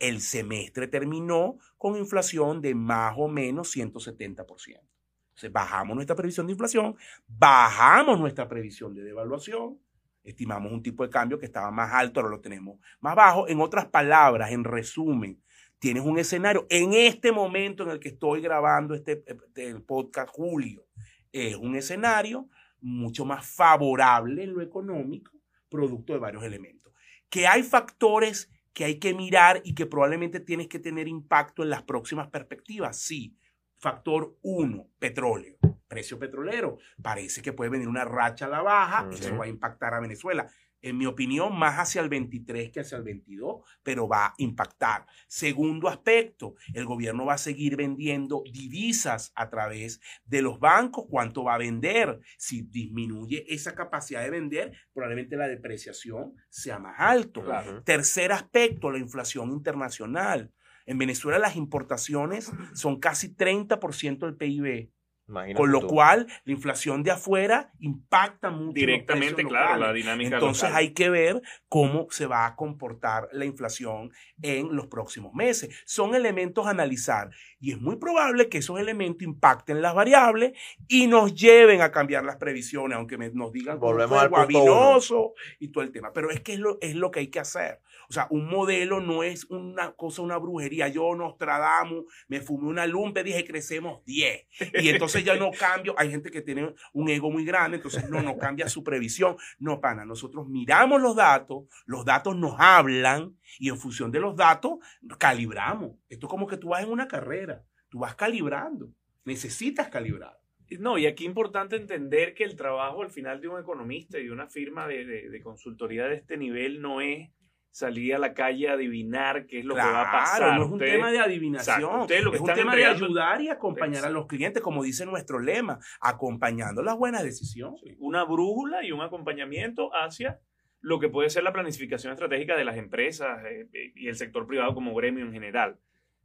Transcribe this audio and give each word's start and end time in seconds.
El 0.00 0.20
semestre 0.20 0.88
terminó 0.88 1.56
con 1.78 1.96
inflación 1.96 2.60
de 2.60 2.74
más 2.74 3.14
o 3.16 3.28
menos 3.28 3.76
170%. 3.76 4.80
Entonces, 5.28 5.52
bajamos 5.52 5.94
nuestra 5.94 6.16
previsión 6.16 6.48
de 6.48 6.52
inflación, 6.54 6.96
bajamos 7.28 8.18
nuestra 8.18 8.48
previsión 8.48 8.92
de 8.92 9.04
devaluación, 9.04 9.78
estimamos 10.24 10.72
un 10.72 10.82
tipo 10.82 11.02
de 11.04 11.10
cambio 11.10 11.38
que 11.38 11.46
estaba 11.46 11.70
más 11.70 11.92
alto, 11.92 12.20
ahora 12.20 12.30
lo 12.30 12.40
tenemos 12.40 12.78
más 13.00 13.14
bajo. 13.16 13.48
En 13.48 13.60
otras 13.60 13.86
palabras, 13.86 14.50
en 14.52 14.64
resumen, 14.64 15.42
tienes 15.78 16.04
un 16.04 16.18
escenario 16.18 16.66
en 16.70 16.92
este 16.92 17.32
momento 17.32 17.82
en 17.82 17.90
el 17.90 17.98
que 18.00 18.08
estoy 18.10 18.40
grabando 18.40 18.94
este, 18.94 19.24
este- 19.26 19.68
el 19.68 19.82
podcast 19.82 20.30
Julio, 20.32 20.86
es 21.32 21.56
un 21.56 21.74
escenario 21.76 22.48
mucho 22.80 23.24
más 23.24 23.46
favorable 23.46 24.42
en 24.42 24.54
lo 24.54 24.60
económico, 24.60 25.32
producto 25.68 26.12
de 26.12 26.18
varios 26.18 26.44
elementos. 26.44 26.92
Que 27.30 27.46
hay 27.46 27.62
factores 27.62 28.50
que 28.72 28.84
hay 28.84 28.98
que 28.98 29.14
mirar 29.14 29.60
y 29.64 29.74
que 29.74 29.86
probablemente 29.86 30.40
tienes 30.40 30.68
que 30.68 30.78
tener 30.78 31.08
impacto 31.08 31.62
en 31.62 31.70
las 31.70 31.82
próximas 31.82 32.28
perspectivas, 32.28 32.96
sí. 32.98 33.36
Factor 33.82 34.38
uno, 34.42 34.90
petróleo, 34.96 35.56
precio 35.88 36.16
petrolero. 36.16 36.78
Parece 37.02 37.42
que 37.42 37.52
puede 37.52 37.68
venir 37.68 37.88
una 37.88 38.04
racha 38.04 38.46
a 38.46 38.48
la 38.48 38.62
baja, 38.62 39.02
Ujú. 39.02 39.14
eso 39.14 39.36
va 39.36 39.46
a 39.46 39.48
impactar 39.48 39.92
a 39.92 39.98
Venezuela. 39.98 40.46
En 40.80 40.98
mi 40.98 41.06
opinión, 41.06 41.58
más 41.58 41.78
hacia 41.80 42.00
el 42.00 42.08
23 42.08 42.70
que 42.70 42.78
hacia 42.78 42.98
el 42.98 43.02
22, 43.02 43.62
pero 43.82 44.06
va 44.06 44.26
a 44.26 44.34
impactar. 44.38 45.04
Segundo 45.26 45.88
aspecto, 45.88 46.54
el 46.74 46.86
gobierno 46.86 47.24
va 47.24 47.34
a 47.34 47.38
seguir 47.38 47.74
vendiendo 47.74 48.44
divisas 48.52 49.32
a 49.34 49.50
través 49.50 50.00
de 50.26 50.42
los 50.42 50.60
bancos. 50.60 51.06
¿Cuánto 51.10 51.42
va 51.42 51.54
a 51.54 51.58
vender? 51.58 52.20
Si 52.38 52.62
disminuye 52.62 53.44
esa 53.52 53.74
capacidad 53.74 54.22
de 54.22 54.30
vender, 54.30 54.72
probablemente 54.92 55.36
la 55.36 55.48
depreciación 55.48 56.34
sea 56.48 56.78
más 56.78 56.94
alto. 56.98 57.42
Claro. 57.42 57.82
Tercer 57.82 58.30
aspecto, 58.30 58.92
la 58.92 58.98
inflación 58.98 59.50
internacional. 59.50 60.52
En 60.86 60.98
Venezuela 60.98 61.38
las 61.38 61.56
importaciones 61.56 62.50
son 62.74 62.98
casi 63.00 63.34
30% 63.34 64.18
del 64.26 64.36
PIB. 64.36 64.90
Imagínate 65.28 65.56
Con 65.56 65.70
lo 65.70 65.80
tú. 65.80 65.86
cual, 65.86 66.26
la 66.44 66.52
inflación 66.52 67.04
de 67.04 67.12
afuera 67.12 67.72
impacta 67.78 68.50
mucho. 68.50 68.72
Directamente, 68.74 69.44
claro, 69.44 69.66
locales. 69.76 69.86
la 69.86 69.92
dinámica 69.92 70.34
Entonces 70.34 70.64
local. 70.64 70.76
hay 70.76 70.92
que 70.92 71.10
ver 71.10 71.40
cómo 71.68 72.08
se 72.10 72.26
va 72.26 72.44
a 72.44 72.56
comportar 72.56 73.28
la 73.32 73.44
inflación 73.44 74.10
en 74.42 74.74
los 74.74 74.88
próximos 74.88 75.32
meses. 75.32 75.80
Son 75.86 76.16
elementos 76.16 76.66
a 76.66 76.70
analizar 76.70 77.30
y 77.60 77.70
es 77.70 77.80
muy 77.80 77.96
probable 77.96 78.48
que 78.48 78.58
esos 78.58 78.78
elementos 78.80 79.22
impacten 79.22 79.80
las 79.80 79.94
variables 79.94 80.52
y 80.88 81.06
nos 81.06 81.34
lleven 81.34 81.82
a 81.82 81.92
cambiar 81.92 82.24
las 82.24 82.36
previsiones, 82.36 82.98
aunque 82.98 83.16
me- 83.16 83.30
nos 83.30 83.52
digan 83.52 83.76
que 83.76 83.80
Volvemos 83.80 84.08
fue 84.10 84.18
al 84.18 84.28
punto 84.28 84.60
guabinoso 84.60 85.34
y 85.60 85.68
todo 85.68 85.84
el 85.84 85.92
tema. 85.92 86.12
Pero 86.12 86.30
es 86.30 86.40
que 86.40 86.54
es 86.54 86.58
lo, 86.58 86.78
es 86.82 86.96
lo 86.96 87.12
que 87.12 87.20
hay 87.20 87.28
que 87.28 87.40
hacer. 87.40 87.80
O 88.08 88.12
sea, 88.12 88.26
un 88.30 88.48
modelo 88.48 89.00
no 89.00 89.22
es 89.22 89.44
una 89.50 89.92
cosa, 89.92 90.22
una 90.22 90.36
brujería. 90.38 90.88
Yo, 90.88 91.14
Nostradamus, 91.14 92.04
me 92.28 92.40
fumé 92.40 92.68
una 92.68 92.86
lumpe, 92.86 93.22
dije 93.24 93.44
crecemos 93.44 94.04
10. 94.04 94.46
Y 94.80 94.88
entonces 94.88 95.24
ya 95.24 95.36
no 95.36 95.50
cambio. 95.50 95.94
Hay 95.98 96.10
gente 96.10 96.30
que 96.30 96.42
tiene 96.42 96.74
un 96.92 97.08
ego 97.08 97.30
muy 97.30 97.44
grande, 97.44 97.76
entonces 97.78 98.08
no, 98.10 98.20
no 98.22 98.36
cambia 98.38 98.68
su 98.68 98.82
previsión. 98.84 99.36
No, 99.58 99.80
pana, 99.80 100.04
nosotros 100.04 100.48
miramos 100.48 101.00
los 101.00 101.16
datos, 101.16 101.64
los 101.86 102.04
datos 102.04 102.36
nos 102.36 102.54
hablan 102.58 103.36
y 103.58 103.68
en 103.68 103.76
función 103.78 104.10
de 104.10 104.20
los 104.20 104.36
datos 104.36 104.78
calibramos. 105.18 105.92
Esto 106.08 106.26
es 106.26 106.30
como 106.30 106.46
que 106.46 106.56
tú 106.56 106.68
vas 106.70 106.82
en 106.82 106.90
una 106.90 107.08
carrera, 107.08 107.62
tú 107.88 108.00
vas 108.00 108.14
calibrando, 108.14 108.88
necesitas 109.24 109.88
calibrar. 109.88 110.38
No, 110.78 110.96
y 110.96 111.04
aquí 111.06 111.24
es 111.24 111.28
importante 111.28 111.76
entender 111.76 112.32
que 112.34 112.44
el 112.44 112.56
trabajo 112.56 113.02
al 113.02 113.10
final 113.10 113.40
de 113.42 113.48
un 113.48 113.60
economista 113.60 114.18
y 114.18 114.24
de 114.24 114.32
una 114.32 114.48
firma 114.48 114.86
de, 114.88 115.04
de- 115.04 115.28
de 115.28 115.42
consultoría 115.42 116.06
de 116.06 116.14
este 116.16 116.38
nivel 116.38 116.80
no 116.80 117.02
es 117.02 117.30
salir 117.72 118.14
a 118.14 118.18
la 118.18 118.34
calle 118.34 118.68
a 118.68 118.74
adivinar 118.74 119.46
qué 119.46 119.58
es 119.60 119.64
lo 119.64 119.74
que 119.74 119.80
va 119.80 120.08
a 120.08 120.12
pasar. 120.12 120.58
no 120.58 120.66
es 120.66 120.70
un 120.70 120.78
tema 120.78 121.10
de 121.10 121.18
adivinación, 121.18 122.00
lo 122.00 122.06
que 122.30 122.36
es 122.36 122.40
un 122.40 122.54
tema 122.54 122.76
de 122.76 122.84
ayudar 122.84 123.40
y 123.40 123.48
acompañar 123.48 124.04
a 124.04 124.10
los 124.10 124.26
clientes, 124.26 124.62
como 124.62 124.84
dice 124.84 125.06
nuestro 125.06 125.40
lema, 125.40 125.80
acompañando 126.00 126.82
las 126.82 126.96
buenas 126.96 127.24
decisiones. 127.24 127.80
una 127.98 128.24
brújula 128.24 128.84
y 128.84 128.92
un 128.92 129.00
acompañamiento 129.00 129.90
hacia 129.94 130.38
lo 130.80 130.98
que 131.00 131.08
puede 131.08 131.30
ser 131.30 131.44
la 131.44 131.52
planificación 131.52 132.12
estratégica 132.12 132.56
de 132.56 132.64
las 132.64 132.76
empresas 132.76 133.44
eh, 133.46 133.68
eh, 133.72 133.92
y 133.94 134.08
el 134.08 134.16
sector 134.16 134.46
privado 134.46 134.74
como 134.74 134.94
gremio 134.94 135.24
en 135.24 135.32
general. 135.32 135.78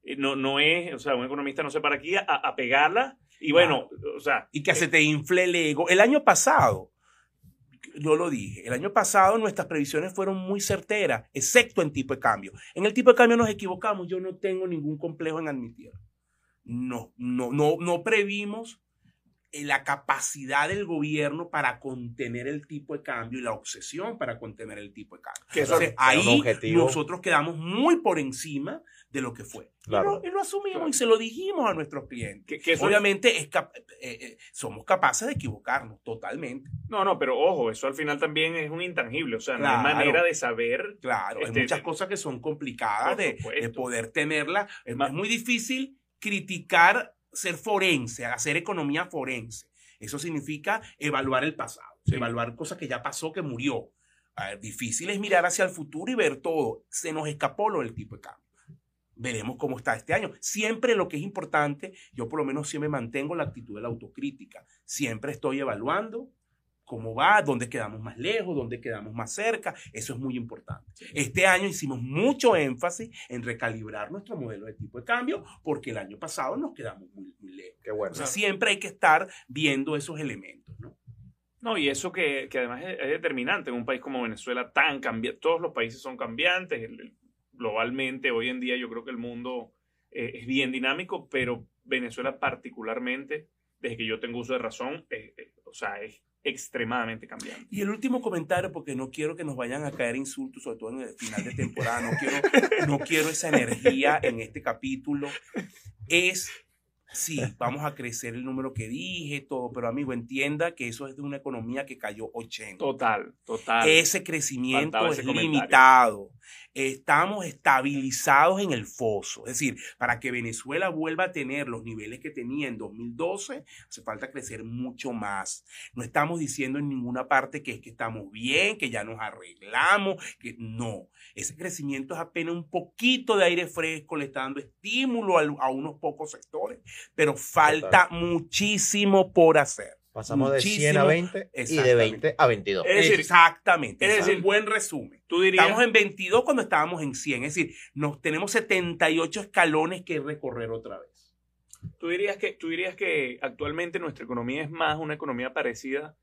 Eh, 0.04 0.16
No, 0.18 0.36
no 0.36 0.60
es, 0.60 0.94
o 0.94 1.00
sea, 1.00 1.16
un 1.16 1.26
economista 1.26 1.64
no 1.64 1.70
se 1.70 1.80
para 1.80 1.96
aquí 1.96 2.16
a, 2.16 2.22
a 2.22 2.56
pegarla 2.56 3.18
y 3.40 3.52
bueno, 3.52 3.88
o 4.16 4.20
sea, 4.20 4.50
y 4.52 4.64
que 4.64 4.74
se 4.74 4.88
te 4.88 5.02
infle 5.02 5.44
el 5.44 5.56
ego. 5.56 5.88
El 5.90 6.02
año 6.02 6.24
pasado, 6.24 6.92
yo 8.00 8.16
lo 8.16 8.30
dije, 8.30 8.66
el 8.68 8.74
año 8.74 8.94
pasado 8.94 9.38
nuestras 9.38 9.68
previsiones 9.68 10.14
fueron 10.14 10.38
muy 10.38 10.60
certeras, 10.60 11.30
excepto 11.34 11.82
en 11.82 11.92
tipo 11.92 12.14
de 12.14 12.20
cambio. 12.20 12.52
En 12.76 12.86
el 12.86 12.94
tipo 12.94 13.12
de 13.12 13.16
cambio 13.16 13.38
nos 13.38 13.50
equivocamos, 13.50 14.08
yo 14.08 14.20
no 14.20 14.36
tengo 14.36 14.68
ningún 14.68 14.98
complejo 14.98 15.40
en 15.40 15.48
admitirlo. 15.48 16.00
No, 16.64 17.14
no, 17.18 17.52
no, 17.52 17.78
no 17.80 18.04
previmos 18.04 18.82
la 19.54 19.84
capacidad 19.84 20.68
del 20.68 20.86
gobierno 20.86 21.50
para 21.50 21.80
contener 21.80 22.48
el 22.48 22.68
tipo 22.68 22.96
de 22.96 23.02
cambio 23.02 23.40
y 23.40 23.42
la 23.44 23.54
obsesión 23.54 24.18
para 24.18 24.38
contener 24.40 24.78
el 24.78 24.94
tipo 24.94 25.16
de 25.16 25.22
cambio. 25.22 25.44
Que 25.52 25.62
Entonces, 25.62 25.94
ahí 25.98 26.42
nosotros 26.74 27.22
quedamos 27.22 27.58
muy 27.58 28.02
por 28.02 28.20
encima 28.20 28.82
de 29.10 29.22
lo 29.22 29.34
que 29.34 29.46
fue. 29.46 29.72
Claro. 29.84 30.20
Y, 30.22 30.26
lo, 30.28 30.32
y 30.32 30.34
lo 30.36 30.42
asumimos 30.42 30.74
Claro. 30.80 30.90
y 30.90 30.94
se 30.94 31.06
lo 31.06 31.18
dijimos 31.18 31.70
a 31.70 31.74
nuestros 31.74 32.08
clientes. 32.10 32.46
que, 32.46 32.60
que 32.60 32.74
eso- 32.74 32.86
Obviamente 32.86 33.38
es 33.38 33.48
cap- 33.48 33.74
eh, 33.76 33.86
eh, 34.02 34.38
somos 34.52 34.84
capaces 34.84 35.28
de 35.28 35.34
equivocarnos 35.36 36.04
totalmente. 36.04 36.70
no, 36.90 37.06
no, 37.06 37.18
pero 37.18 37.40
ojo, 37.40 37.72
eso 37.72 37.88
al 37.88 37.94
final 37.96 38.20
también 38.20 38.56
es 38.58 38.70
un 38.70 38.82
intangible, 38.82 39.38
o 39.38 39.40
sea, 39.40 39.54
no 39.56 39.62
Claro. 39.62 39.88
hay 39.88 39.96
manera 39.96 40.24
de 40.24 40.34
saber. 40.34 40.98
Claro, 41.02 41.40
Este, 41.40 41.60
hay 41.60 41.64
muchas 41.64 41.80
de- 41.80 41.84
cosas 41.84 42.08
que 42.10 42.18
son 42.18 42.42
complicadas 42.42 43.16
de, 43.18 43.38
poder 43.74 44.08
tenerlas. 44.12 44.70
Es, 44.84 44.96
Ma- 44.98 45.08
es 45.08 45.14
muy 45.14 45.30
difícil 45.30 45.98
criticar 46.20 47.16
ser 47.38 47.56
forense, 47.56 48.26
hacer 48.26 48.58
economía 48.58 49.06
forense. 49.06 49.68
Eso 50.00 50.20
significa 50.20 50.82
evaluar 51.00 51.44
el 51.44 51.56
pasado, 51.56 51.88
Sí. 52.06 52.16
evaluar 52.16 52.56
cosas 52.56 52.78
que 52.78 52.88
ya 52.88 53.02
pasó, 53.02 53.32
que 53.32 53.42
murió. 53.42 53.92
Ver, 54.38 54.60
difícil 54.60 55.10
es 55.10 55.20
mirar 55.20 55.46
hacia 55.46 55.66
el 55.66 55.72
futuro 55.72 56.12
y 56.12 56.16
ver 56.16 56.38
todo. 56.38 56.86
Se 56.90 57.12
nos 57.12 57.28
escapó 57.28 57.70
lo 57.70 57.80
del 57.80 57.94
tipo 57.94 58.16
de 58.16 58.22
cambio. 58.22 58.44
Veremos 59.16 59.58
cómo 59.58 59.78
está 59.78 59.96
este 59.96 60.14
año. 60.14 60.32
Siempre 60.40 60.94
lo 60.96 61.08
que 61.08 61.18
es 61.18 61.24
importante, 61.24 61.94
yo 62.14 62.30
por 62.30 62.40
lo 62.40 62.46
menos 62.46 62.70
siempre 62.70 62.88
mantengo 62.88 63.34
la 63.34 63.44
actitud 63.44 63.76
de 63.76 63.82
la 63.82 63.88
autocrítica. 63.88 64.64
Siempre 64.86 65.32
estoy 65.32 65.60
evaluando 65.60 66.30
cómo 66.88 67.14
va, 67.14 67.42
dónde 67.44 67.70
quedamos 67.70 68.00
más 68.02 68.18
lejos, 68.18 68.56
dónde 68.56 68.80
quedamos 68.82 69.14
más 69.14 69.32
cerca. 69.34 69.76
Eso 69.94 70.14
es 70.14 70.20
muy 70.20 70.36
importante. 70.38 70.90
Este 71.14 71.46
año 71.46 71.68
hicimos 71.68 72.02
mucho 72.02 72.56
énfasis 72.56 73.10
en 73.30 73.44
recalibrar 73.44 74.10
nuestro 74.12 74.36
modelo 74.38 74.66
de 74.66 74.74
tipo 74.74 74.98
de 74.98 75.06
cambio 75.06 75.44
porque 75.62 75.92
el 75.92 75.98
año 75.98 76.18
pasado 76.18 76.56
nos 76.58 76.74
quedamos 76.74 77.10
muy, 77.14 77.36
muy 77.40 77.52
lejos. 77.52 77.80
Qué 77.84 77.92
bueno. 77.92 78.14
O 78.14 78.16
sea, 78.16 78.26
siempre 78.26 78.72
hay 78.72 78.80
que 78.80 78.88
estar 78.88 79.28
viendo 79.48 79.96
esos 79.96 80.20
elementos, 80.20 80.80
¿no? 80.80 80.98
No, 81.60 81.78
y 81.78 81.90
eso 81.90 82.12
que, 82.12 82.48
que 82.50 82.60
además 82.60 82.82
es, 82.84 82.98
es 83.02 83.08
determinante 83.10 83.70
en 83.70 83.76
un 83.76 83.86
país 83.86 84.00
como 84.00 84.22
Venezuela 84.24 84.72
tan 84.72 85.00
cambiante. 85.02 85.40
Todos 85.42 85.60
los 85.60 85.74
países 85.74 86.02
son 86.02 86.16
cambiantes. 86.18 86.82
el- 86.82 87.00
el- 87.02 87.14
globalmente, 87.52 88.30
hoy 88.30 88.50
en 88.50 88.60
día 88.60 88.78
yo 88.78 88.88
creo 88.88 89.04
que 89.04 89.10
el 89.12 89.18
mundo 89.18 89.74
eh, 90.12 90.32
es 90.36 90.46
bien 90.46 90.72
dinámico, 90.72 91.28
pero 91.28 91.66
Venezuela 91.84 92.40
particularmente, 92.40 93.48
desde 93.80 93.98
que 93.98 94.06
yo 94.06 94.20
tengo 94.20 94.40
uso 94.40 94.54
de 94.54 94.60
razón, 94.60 95.06
eh, 95.10 95.34
eh, 95.38 95.54
o 95.66 95.74
sea, 95.74 96.00
es 96.02 96.22
extremadamente 96.48 97.28
cambiante. 97.28 97.68
Y 97.70 97.82
el 97.82 97.90
último 97.90 98.22
comentario, 98.22 98.72
porque 98.72 98.96
no 98.96 99.10
quiero 99.12 99.36
que 99.36 99.44
nos 99.44 99.56
vayan 99.56 99.84
a 99.84 99.92
caer 99.92 100.16
insultos, 100.16 100.64
sobre 100.64 100.78
todo 100.78 100.90
en 100.92 101.02
el 101.02 101.16
final 101.16 101.44
de 101.44 101.54
temporada, 101.54 102.02
no 102.02 102.18
quiero, 102.18 102.38
no 102.88 103.00
quiero 103.00 103.30
esa 103.30 103.50
energía 103.50 104.20
en 104.24 104.40
este 104.40 104.62
capítulo, 104.62 105.28
es, 106.08 106.50
sí, 107.12 107.42
vamos 107.58 107.84
a 107.84 107.96
crecer 107.96 108.34
el 108.34 108.46
número 108.46 108.74
que 108.74 108.88
dije, 108.88 109.42
todo, 109.42 109.72
pero 109.74 109.90
amigo, 109.90 110.14
entienda 110.14 110.74
que 110.74 110.88
eso 110.88 111.08
es 111.08 111.18
de 111.18 111.22
una 111.22 111.38
economía 111.38 111.86
que 111.86 111.98
cayó 111.98 112.30
80. 112.34 112.78
Total, 112.78 113.34
total. 113.44 113.88
Ese 113.90 114.24
crecimiento 114.24 114.98
Faltaba 114.98 115.14
es 115.14 115.26
limitado. 115.26 116.32
Estamos 116.80 117.44
estabilizados 117.44 118.62
en 118.62 118.72
el 118.72 118.86
foso. 118.86 119.48
Es 119.48 119.54
decir, 119.54 119.78
para 119.98 120.20
que 120.20 120.30
Venezuela 120.30 120.90
vuelva 120.90 121.24
a 121.24 121.32
tener 121.32 121.68
los 121.68 121.84
niveles 121.84 122.20
que 122.20 122.30
tenía 122.30 122.68
en 122.68 122.78
2012, 122.78 123.64
hace 123.90 124.04
falta 124.04 124.30
crecer 124.30 124.64
mucho 124.64 125.12
más. 125.12 125.66
No 125.94 126.04
estamos 126.04 126.40
diciendo 126.40 126.78
en 126.78 126.88
ninguna 126.88 127.28
parte 127.28 127.64
que 127.64 127.72
es 127.72 127.82
que 127.82 127.90
estamos 127.90 128.30
bien, 128.32 128.78
que 128.78 128.92
ya 128.92 129.04
nos 129.04 129.20
arreglamos, 129.20 130.24
que 130.38 130.56
no. 130.60 131.10
Ese 131.34 131.56
crecimiento 131.56 132.14
es 132.14 132.20
apenas 132.20 132.54
un 132.54 132.70
poquito 132.70 133.38
de 133.38 133.46
aire 133.46 133.66
fresco, 133.66 134.16
le 134.16 134.26
está 134.26 134.42
dando 134.42 134.60
estímulo 134.60 135.40
a, 135.40 135.66
a 135.66 135.72
unos 135.72 136.00
pocos 136.00 136.30
sectores, 136.30 136.80
pero 137.16 137.36
falta 137.36 138.08
muchísimo 138.12 139.34
por 139.34 139.58
hacer. 139.58 139.97
Pasamos 140.18 140.52
de 140.52 140.62
100 140.62 140.98
a 140.98 141.04
muchísimo- 141.04 141.08
20 141.08 141.38
y 141.38 141.42
de 141.42 141.62
Exactamente. 141.62 141.96
20 141.96 142.36
a 142.40 142.48
22. 142.48 142.86
Es 142.88 142.96
decir, 142.96 143.20
Exactamente. 143.20 144.06
es 144.08 144.16
decir, 144.18 144.38
un 144.38 144.42
buen 144.42 144.66
resumen. 144.66 145.22
Tú 145.28 145.42
dirías, 145.42 145.64
Estamos 145.66 145.84
en 145.86 145.94
22 145.94 146.44
cuando 146.44 146.64
estábamos 146.64 147.04
en 147.04 147.14
100. 147.14 147.44
Es 147.44 147.54
decir, 147.54 147.76
nos 147.94 148.20
tenemos 148.20 148.52
78 148.52 149.42
escalones 149.42 150.02
que 150.02 150.20
recorrer 150.20 150.72
otra 150.72 150.98
vez. 150.98 151.36
tú 152.00 152.08
dirías 152.10 152.38
que, 152.38 152.54
tú 152.54 152.70
dirías 152.70 152.96
que 152.96 153.38
actualmente 153.44 154.00
nuestra 154.00 154.26
economía 154.26 154.64
es 154.64 154.72
más 154.72 154.98
una 154.98 155.14
economía 155.14 155.54
parecida 155.54 156.18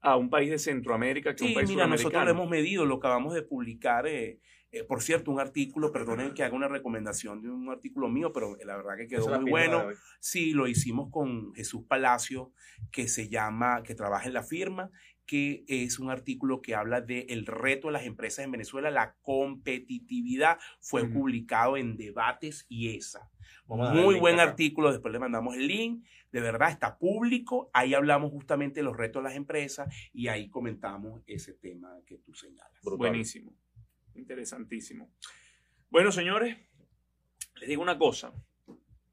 a 0.00 0.16
un 0.16 0.30
país 0.30 0.48
de 0.48 0.58
Centroamérica 0.58 1.36
que 1.36 1.42
un 1.44 1.48
Sí, 1.50 1.54
país 1.54 1.68
mira, 1.68 1.86
nosotros 1.86 2.24
lo 2.24 2.30
hemos 2.30 2.48
medido, 2.48 2.86
lo 2.86 2.94
acabamos 2.96 3.34
de 3.34 3.42
publicar. 3.42 4.06
eh, 4.06 4.38
eh, 4.74 4.82
por 4.82 5.02
cierto, 5.02 5.30
un 5.30 5.38
artículo, 5.38 5.92
perdonen 5.92 6.34
que 6.34 6.42
haga 6.42 6.56
una 6.56 6.66
recomendación 6.66 7.40
de 7.40 7.48
un 7.48 7.70
artículo 7.70 8.08
mío, 8.08 8.32
pero 8.32 8.56
la 8.64 8.76
verdad 8.76 8.96
que 8.96 9.06
quedó 9.06 9.40
muy 9.40 9.48
bueno. 9.48 9.84
Sí, 10.18 10.50
lo 10.52 10.66
hicimos 10.66 11.10
con 11.12 11.54
Jesús 11.54 11.84
Palacio, 11.86 12.52
que 12.90 13.06
se 13.06 13.28
llama, 13.28 13.84
que 13.84 13.94
trabaja 13.94 14.26
en 14.26 14.34
la 14.34 14.42
firma, 14.42 14.90
que 15.26 15.64
es 15.68 16.00
un 16.00 16.10
artículo 16.10 16.60
que 16.60 16.74
habla 16.74 17.00
de 17.00 17.26
el 17.28 17.46
reto 17.46 17.86
de 17.86 17.92
las 17.92 18.04
empresas 18.04 18.44
en 18.44 18.50
Venezuela, 18.50 18.90
la 18.90 19.14
competitividad. 19.22 20.58
Fue 20.80 21.08
publicado 21.08 21.76
en 21.76 21.96
Debates 21.96 22.66
y 22.68 22.96
ESA. 22.96 23.30
Vamos 23.66 23.92
Muy 23.94 24.18
buen 24.18 24.40
acá. 24.40 24.50
artículo, 24.50 24.90
después 24.90 25.12
le 25.12 25.20
mandamos 25.20 25.54
el 25.54 25.68
link. 25.68 26.04
De 26.32 26.40
verdad, 26.40 26.70
está 26.70 26.98
público. 26.98 27.70
Ahí 27.72 27.94
hablamos 27.94 28.32
justamente 28.32 28.80
de 28.80 28.84
los 28.84 28.96
retos 28.96 29.22
de 29.22 29.28
las 29.28 29.36
empresas 29.36 29.88
y 30.12 30.26
ahí 30.26 30.50
comentamos 30.50 31.22
ese 31.26 31.54
tema 31.54 31.96
que 32.04 32.18
tú 32.18 32.34
señalas. 32.34 32.72
Brutal. 32.82 32.98
Buenísimo. 32.98 33.52
Interesantísimo. 34.14 35.10
Bueno, 35.90 36.10
señores, 36.12 36.56
les 37.60 37.68
digo 37.68 37.82
una 37.82 37.98
cosa. 37.98 38.32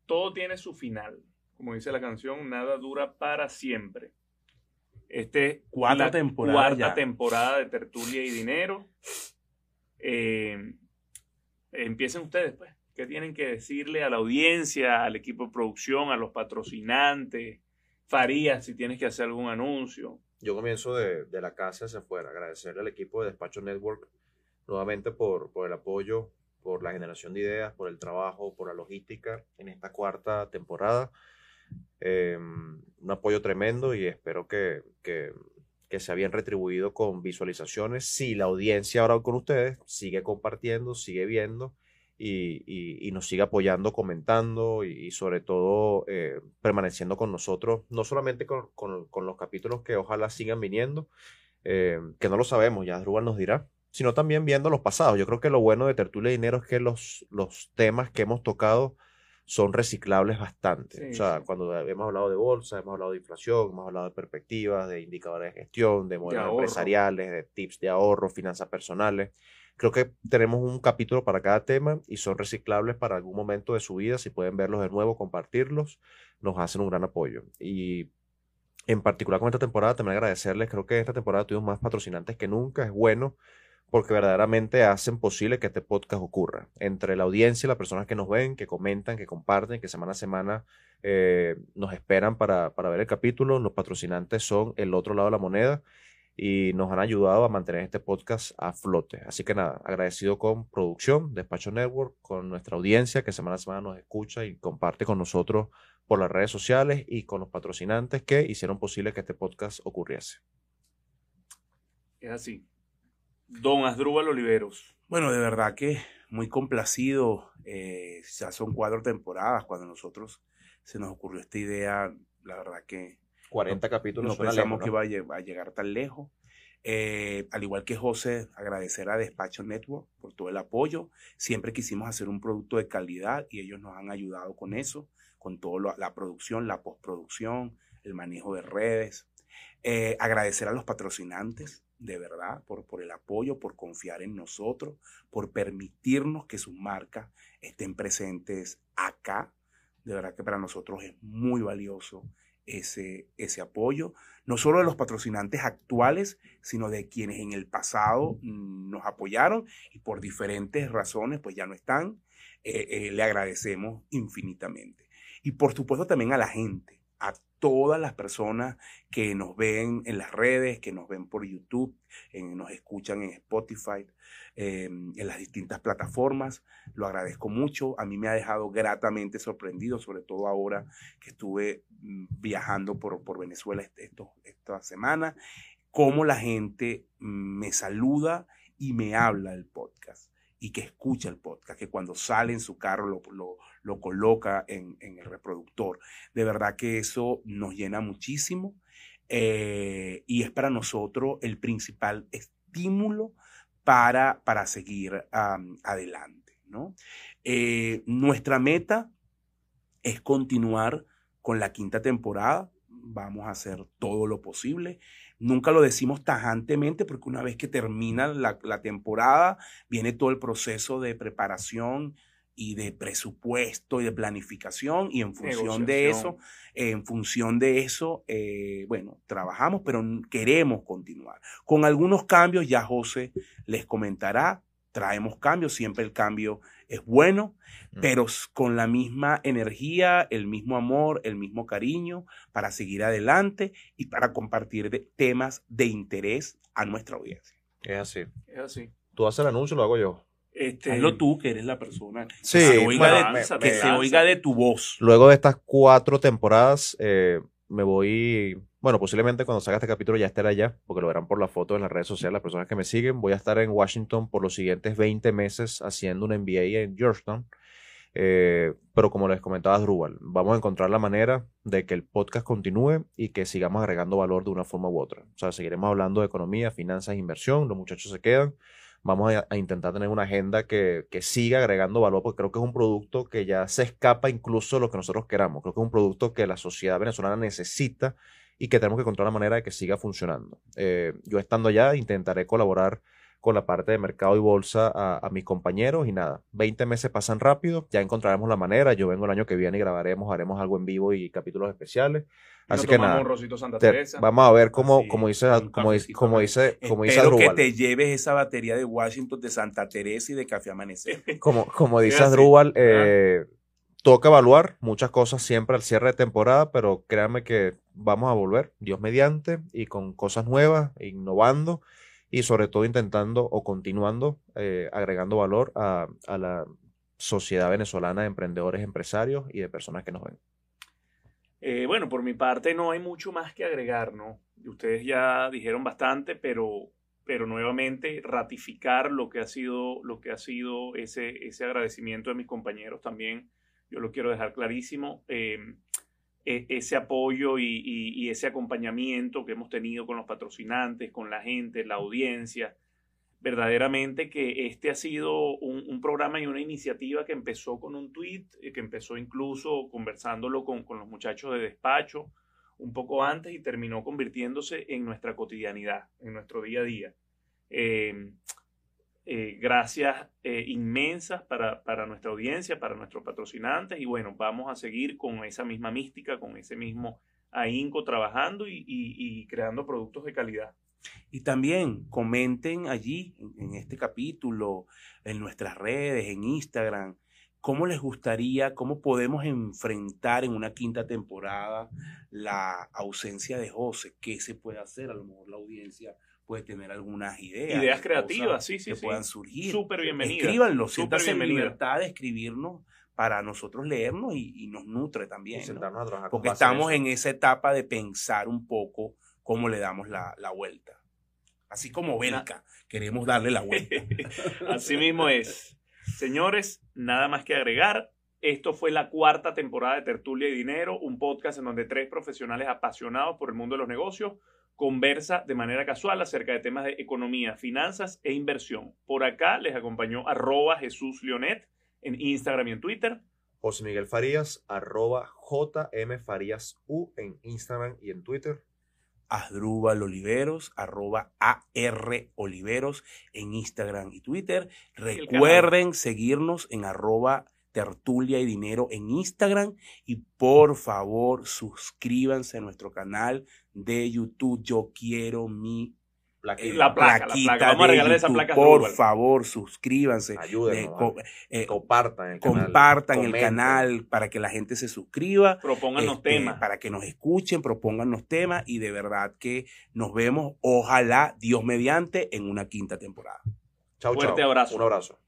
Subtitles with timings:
[0.06, 1.22] Todo tiene su final.
[1.58, 4.12] Como dice la canción, nada dura para siempre.
[5.10, 6.94] Este es Cuarta la temporada cuarta ya.
[6.94, 8.90] temporada de Tertulia y Dinero.
[10.00, 10.74] Eh,
[11.72, 12.72] empiecen ustedes, pues.
[12.96, 17.60] ¿Qué tienen que decirle a la audiencia, al equipo de producción, a los patrocinantes?
[18.08, 20.20] Farías, si tienes que hacer algún anuncio.
[20.42, 22.30] Yo comienzo de, de la casa hacia afuera.
[22.30, 24.10] Agradecerle al equipo de Despacho Network
[24.72, 26.32] nuevamente por, por el apoyo,
[26.64, 31.12] por la generación de ideas, por el trabajo, por la logística en esta cuarta temporada.
[32.00, 35.34] Em, un apoyo tremendo y espero que, que,
[35.90, 38.06] que sea bien retribuido con visualizaciones.
[38.06, 41.76] Si la audiencia ahora con ustedes sigue compartiendo, sigue viendo
[42.18, 48.46] y, y, nos sigue apoyando, comentando y, sobre todo eh, permaneciendo con nosotros, no solamente
[48.46, 51.10] con, con, los capítulos que ojalá sigan viniendo,
[51.64, 55.20] eh, que no lo sabemos, ya Drubal nos dirá, sino también viendo los pasados.
[55.20, 58.24] Yo creo que lo bueno de Tertulia de Dinero es que los, los temas que
[58.24, 58.96] hemos tocado
[59.46, 61.10] son reciclables bastante.
[61.10, 64.88] o sea, cuando hemos hablado de bolsa, hemos hablado de inflación, hemos hablado de perspectivas,
[64.88, 69.32] de indicadores de gestión, de modelos empresariales, de tips de ahorro, finanzas personales.
[69.76, 73.82] Creo que tenemos un capítulo para cada tema y son reciclables para algún momento de
[73.82, 74.18] su vida.
[74.18, 76.00] Si pueden verlos de nuevo, compartirlos,
[76.40, 77.44] nos hacen un gran apoyo.
[77.60, 78.10] Y
[78.88, 80.70] en particular con esta temporada, también agradecerles.
[80.70, 82.86] Creo que esta temporada tuvimos más patrocinantes que nunca.
[82.86, 83.36] Es bueno
[83.92, 86.70] porque verdaderamente hacen posible que este podcast ocurra.
[86.80, 90.16] Entre la audiencia las personas que nos ven, que comentan, que comparten, que semana a
[90.16, 90.66] semana
[91.04, 95.32] eh, nos esperan para, para ver el capítulo, los patrocinantes son el otro lado de
[95.32, 95.84] la moneda
[96.38, 99.22] y nos han ayudado a mantener este podcast a flote.
[99.28, 103.82] Así que nada, agradecido con producción, Despacho Network, con nuestra audiencia que semana a semana
[103.82, 105.68] nos escucha y comparte con nosotros
[106.08, 110.38] por las redes sociales y con los patrocinantes que hicieron posible que este podcast ocurriese.
[112.22, 112.71] Es así.
[113.60, 114.96] Don Asdrúbal Oliveros.
[115.08, 117.52] Bueno, de verdad que muy complacido.
[117.66, 120.42] Eh, ya son cuatro temporadas cuando nosotros
[120.84, 122.14] se nos ocurrió esta idea.
[122.44, 124.38] La verdad que 40 capítulos.
[124.38, 126.32] No pensamos que iba a, llegar tan lejos.
[126.84, 131.10] Eh, al igual que José, agradecer a Despacho Network por todo el apoyo.
[131.38, 135.60] Siempre quisimos hacer un producto de calidad y ellos nos han ayudado con eso, con
[135.60, 139.28] toda la producción, la postproducción, el manejo de redes.
[139.84, 144.98] Eh, agradecer a los patrocinantes, de verdad, por, por el apoyo, por confiar en nosotros,
[145.30, 147.30] por permitirnos que sus marcas
[147.62, 149.54] estén presentes acá.
[150.04, 152.28] De verdad que para nosotros es muy valioso
[152.66, 154.14] ese, ese apoyo,
[154.46, 160.00] no solo de los patrocinantes actuales, sino de quienes en el pasado nos apoyaron y
[160.00, 162.20] por diferentes razones pues ya no están.
[162.64, 165.08] Eh, eh, le agradecemos infinitamente.
[165.44, 168.76] Y por supuesto también a la gente, a todas las personas
[169.12, 171.96] que nos ven en las redes, que nos ven por YouTube,
[172.34, 174.06] nos escuchan en Spotify,
[174.56, 176.64] em, en las distintas plataformas.
[176.96, 177.98] Lo agradezco mucho.
[178.00, 180.88] A mí me ha dejado gratamente sorprendido, sobre todo ahora
[181.20, 183.84] que estuve mm, viajando por, por Venezuela
[184.44, 185.36] esta semana,
[185.92, 188.48] cómo la gente me saluda
[188.80, 190.31] y me habla del podcast
[190.64, 194.64] y que escucha el podcast, que cuando sale en su carro lo, lo, lo coloca
[194.68, 195.98] en, en, el reproductor.
[196.36, 198.76] De verdad que eso nos llena muchísimo
[199.28, 203.34] eh, y es para nosotros el principal estímulo
[203.84, 206.60] para, para seguir adelante.
[206.68, 206.94] ¿no?
[207.44, 209.10] Eh, nuestra meta
[210.04, 211.08] es continuar
[211.42, 212.72] con la quinta temporada.
[212.88, 215.00] Vamos a hacer todo lo posible.
[215.42, 219.58] Nunca lo decimos tajantemente porque una vez que termina la, la temporada
[219.90, 222.16] viene todo el proceso de preparación,
[222.56, 226.38] y de presupuesto y de planificación y en función de eso,
[226.76, 231.42] en función de eso, eh, bueno, trabajamos, pero queremos continuar.
[231.66, 233.32] Con algunos cambios, ya José
[233.66, 237.56] les comentará, traemos cambios, siempre el cambio es bueno,
[238.02, 244.08] pero con la misma energía, el mismo amor, el mismo cariño para seguir adelante y
[244.08, 247.58] para compartir temas de interés a nuestra audiencia.
[247.84, 248.26] Es así.
[248.48, 248.90] Es así.
[249.16, 250.26] Tú haces el anuncio, lo hago yo.
[250.54, 254.36] Este, Hazlo tú, que eres la persona que, se, oiga de, que se oiga de
[254.36, 254.98] tu voz.
[255.00, 257.40] Luego de estas cuatro temporadas, eh,
[257.72, 261.40] me voy, bueno, posiblemente cuando salga este capítulo ya estaré allá, porque lo verán por
[261.40, 263.22] la foto en las redes sociales, las personas que me siguen.
[263.22, 267.48] Voy a estar en Washington por los siguientes 20 meses haciendo un MBA en Georgetown.
[268.14, 272.46] Eh, pero como les comentaba Drubal, vamos a encontrar la manera de que el podcast
[272.46, 275.22] continúe y que sigamos agregando valor de una forma u otra.
[275.24, 278.54] O sea, seguiremos hablando de economía, finanzas, inversión, los muchachos se quedan
[279.04, 282.66] vamos a, intentar tener una agenda que, que, siga agregando valor, porque creo que es
[282.66, 285.62] un producto que ya se escapa incluso de lo que nosotros queramos.
[285.64, 288.16] Creo que es un producto que la sociedad venezolana necesita
[288.58, 290.60] y que tenemos que encontrar la manera de que siga funcionando.
[290.76, 293.02] Eh, yo estando allá intentaré colaborar
[293.42, 297.40] con la parte de mercado y bolsa a, mis compañeros y nada, 20 meses pasan
[297.40, 300.78] rápido, ya encontraremos la manera, yo vengo el año que viene y grabaremos, haremos algo
[300.78, 302.26] en vivo y capítulos especiales.
[302.68, 303.22] Así que nada,
[304.22, 308.34] vamos a ver cómo, como dice, como, como dice, como dice que te lleves esa
[308.34, 311.24] batería de Washington, de Santa Teresa y de Café Amanecer.
[311.40, 312.24] Como, como dice
[312.76, 313.46] eh,
[314.04, 318.72] toca evaluar muchas cosas siempre al cierre de temporada, pero créanme que vamos a volver,
[318.80, 321.82] Dios mediante, y con cosas nuevas, innovando
[322.32, 326.66] y sobre todo intentando o continuando eh, agregando valor a, la
[327.18, 330.40] sociedad venezolana de emprendedores, empresarios y de personas que nos ven.
[331.88, 334.40] bueno, por mi parte no hay mucho más que agregar, ¿no?
[334.66, 336.92] Ustedes ya dijeron bastante, pero,
[337.26, 342.36] pero nuevamente ratificar lo que ha sido, lo que ha sido ese, ese agradecimiento de
[342.36, 343.52] mis compañeros también,
[343.92, 345.24] yo lo quiero dejar clarísimo.
[345.28, 345.60] Eh,
[346.46, 351.96] ese apoyo y, ese acompañamiento que hemos tenido con los patrocinantes, con la gente, la
[351.96, 352.76] audiencia.
[353.40, 358.46] Verdaderamente que este ha sido un, programa y una iniciativa que empezó con un tweet,
[358.62, 362.32] eh, que empezó incluso conversándolo con, los muchachos de despacho
[362.78, 367.14] un poco antes y terminó convirtiéndose en nuestra cotidianidad, en nuestro día a día.
[367.70, 368.32] Eh,
[369.24, 375.16] eh, gracias eh, inmensas para, nuestra audiencia, para nuestros patrocinantes y bueno, vamos a seguir
[375.18, 380.74] con esa misma mística, con ese mismo ahínco trabajando y, creando productos de calidad.
[381.30, 384.88] Y también comenten allí en, este capítulo,
[385.24, 387.16] en nuestras redes, en Instagram,
[387.60, 391.90] cómo les gustaría, cómo podemos enfrentar en una quinta temporada
[392.32, 396.16] la ausencia de José, qué se puede hacer, a lo mejor la audiencia
[396.52, 397.82] puede tener algunas ideas.
[397.82, 399.72] Ideas creativas, sí, sí, que puedan surgir.
[399.72, 400.44] Súper bienvenidas.
[400.44, 402.82] Escríbanlo, siéntanse en libertad de escribirnos
[403.16, 405.62] para nosotros leernos y, nos nutre también.
[406.30, 411.02] Porque estamos en esa etapa de pensar un poco cómo le damos la, vuelta.
[411.70, 413.96] Así como Belka, queremos darle la vuelta.
[414.68, 415.80] Así mismo es.
[416.18, 418.12] Señores, nada más que agregar.
[418.42, 422.68] Esto fue la cuarta temporada de Tertulia y Dinero, un podcast en donde tres profesionales
[422.68, 424.34] apasionados por el mundo de los negocios
[424.82, 428.96] conversa de manera casual acerca de temas de economía, finanzas e inversión.
[429.06, 431.70] Por acá les acompañó arroba Jesús Leonet
[432.02, 433.22] en Instagram y en Twitter.
[433.60, 438.64] José Miguel Farías, arroba JM Farías U en Instagram y en Twitter.
[439.30, 443.04] Asdrúbal Oliveros, arroba AR Oliveros
[443.34, 444.68] en Instagram y Twitter.
[444.96, 452.92] Recuerden seguirnos en arroba tertulia y dinero en Instagram y por favor suscríbanse a nuestro
[452.92, 454.62] canal de YouTube.
[454.64, 455.96] Yo quiero mi
[456.58, 457.68] eh, la placa, la placa.
[457.68, 458.56] Vamos a regalar esa placa.
[458.56, 460.38] Por favor, suscríbanse.
[460.40, 461.14] Ayúdenos.
[461.50, 462.64] Eh, compartan el canal.
[462.66, 465.60] Compartan el canal para que la gente se suscriba.
[465.60, 466.60] Propongan los este, temas.
[466.60, 471.64] Para que nos escuchen, propongan los temas y de verdad que nos vemos, ojalá, Dios
[471.64, 473.42] mediante, en una quinta temporada.
[474.00, 474.76] Chao, Fuerte abrazo.
[474.76, 475.21] Un abrazo.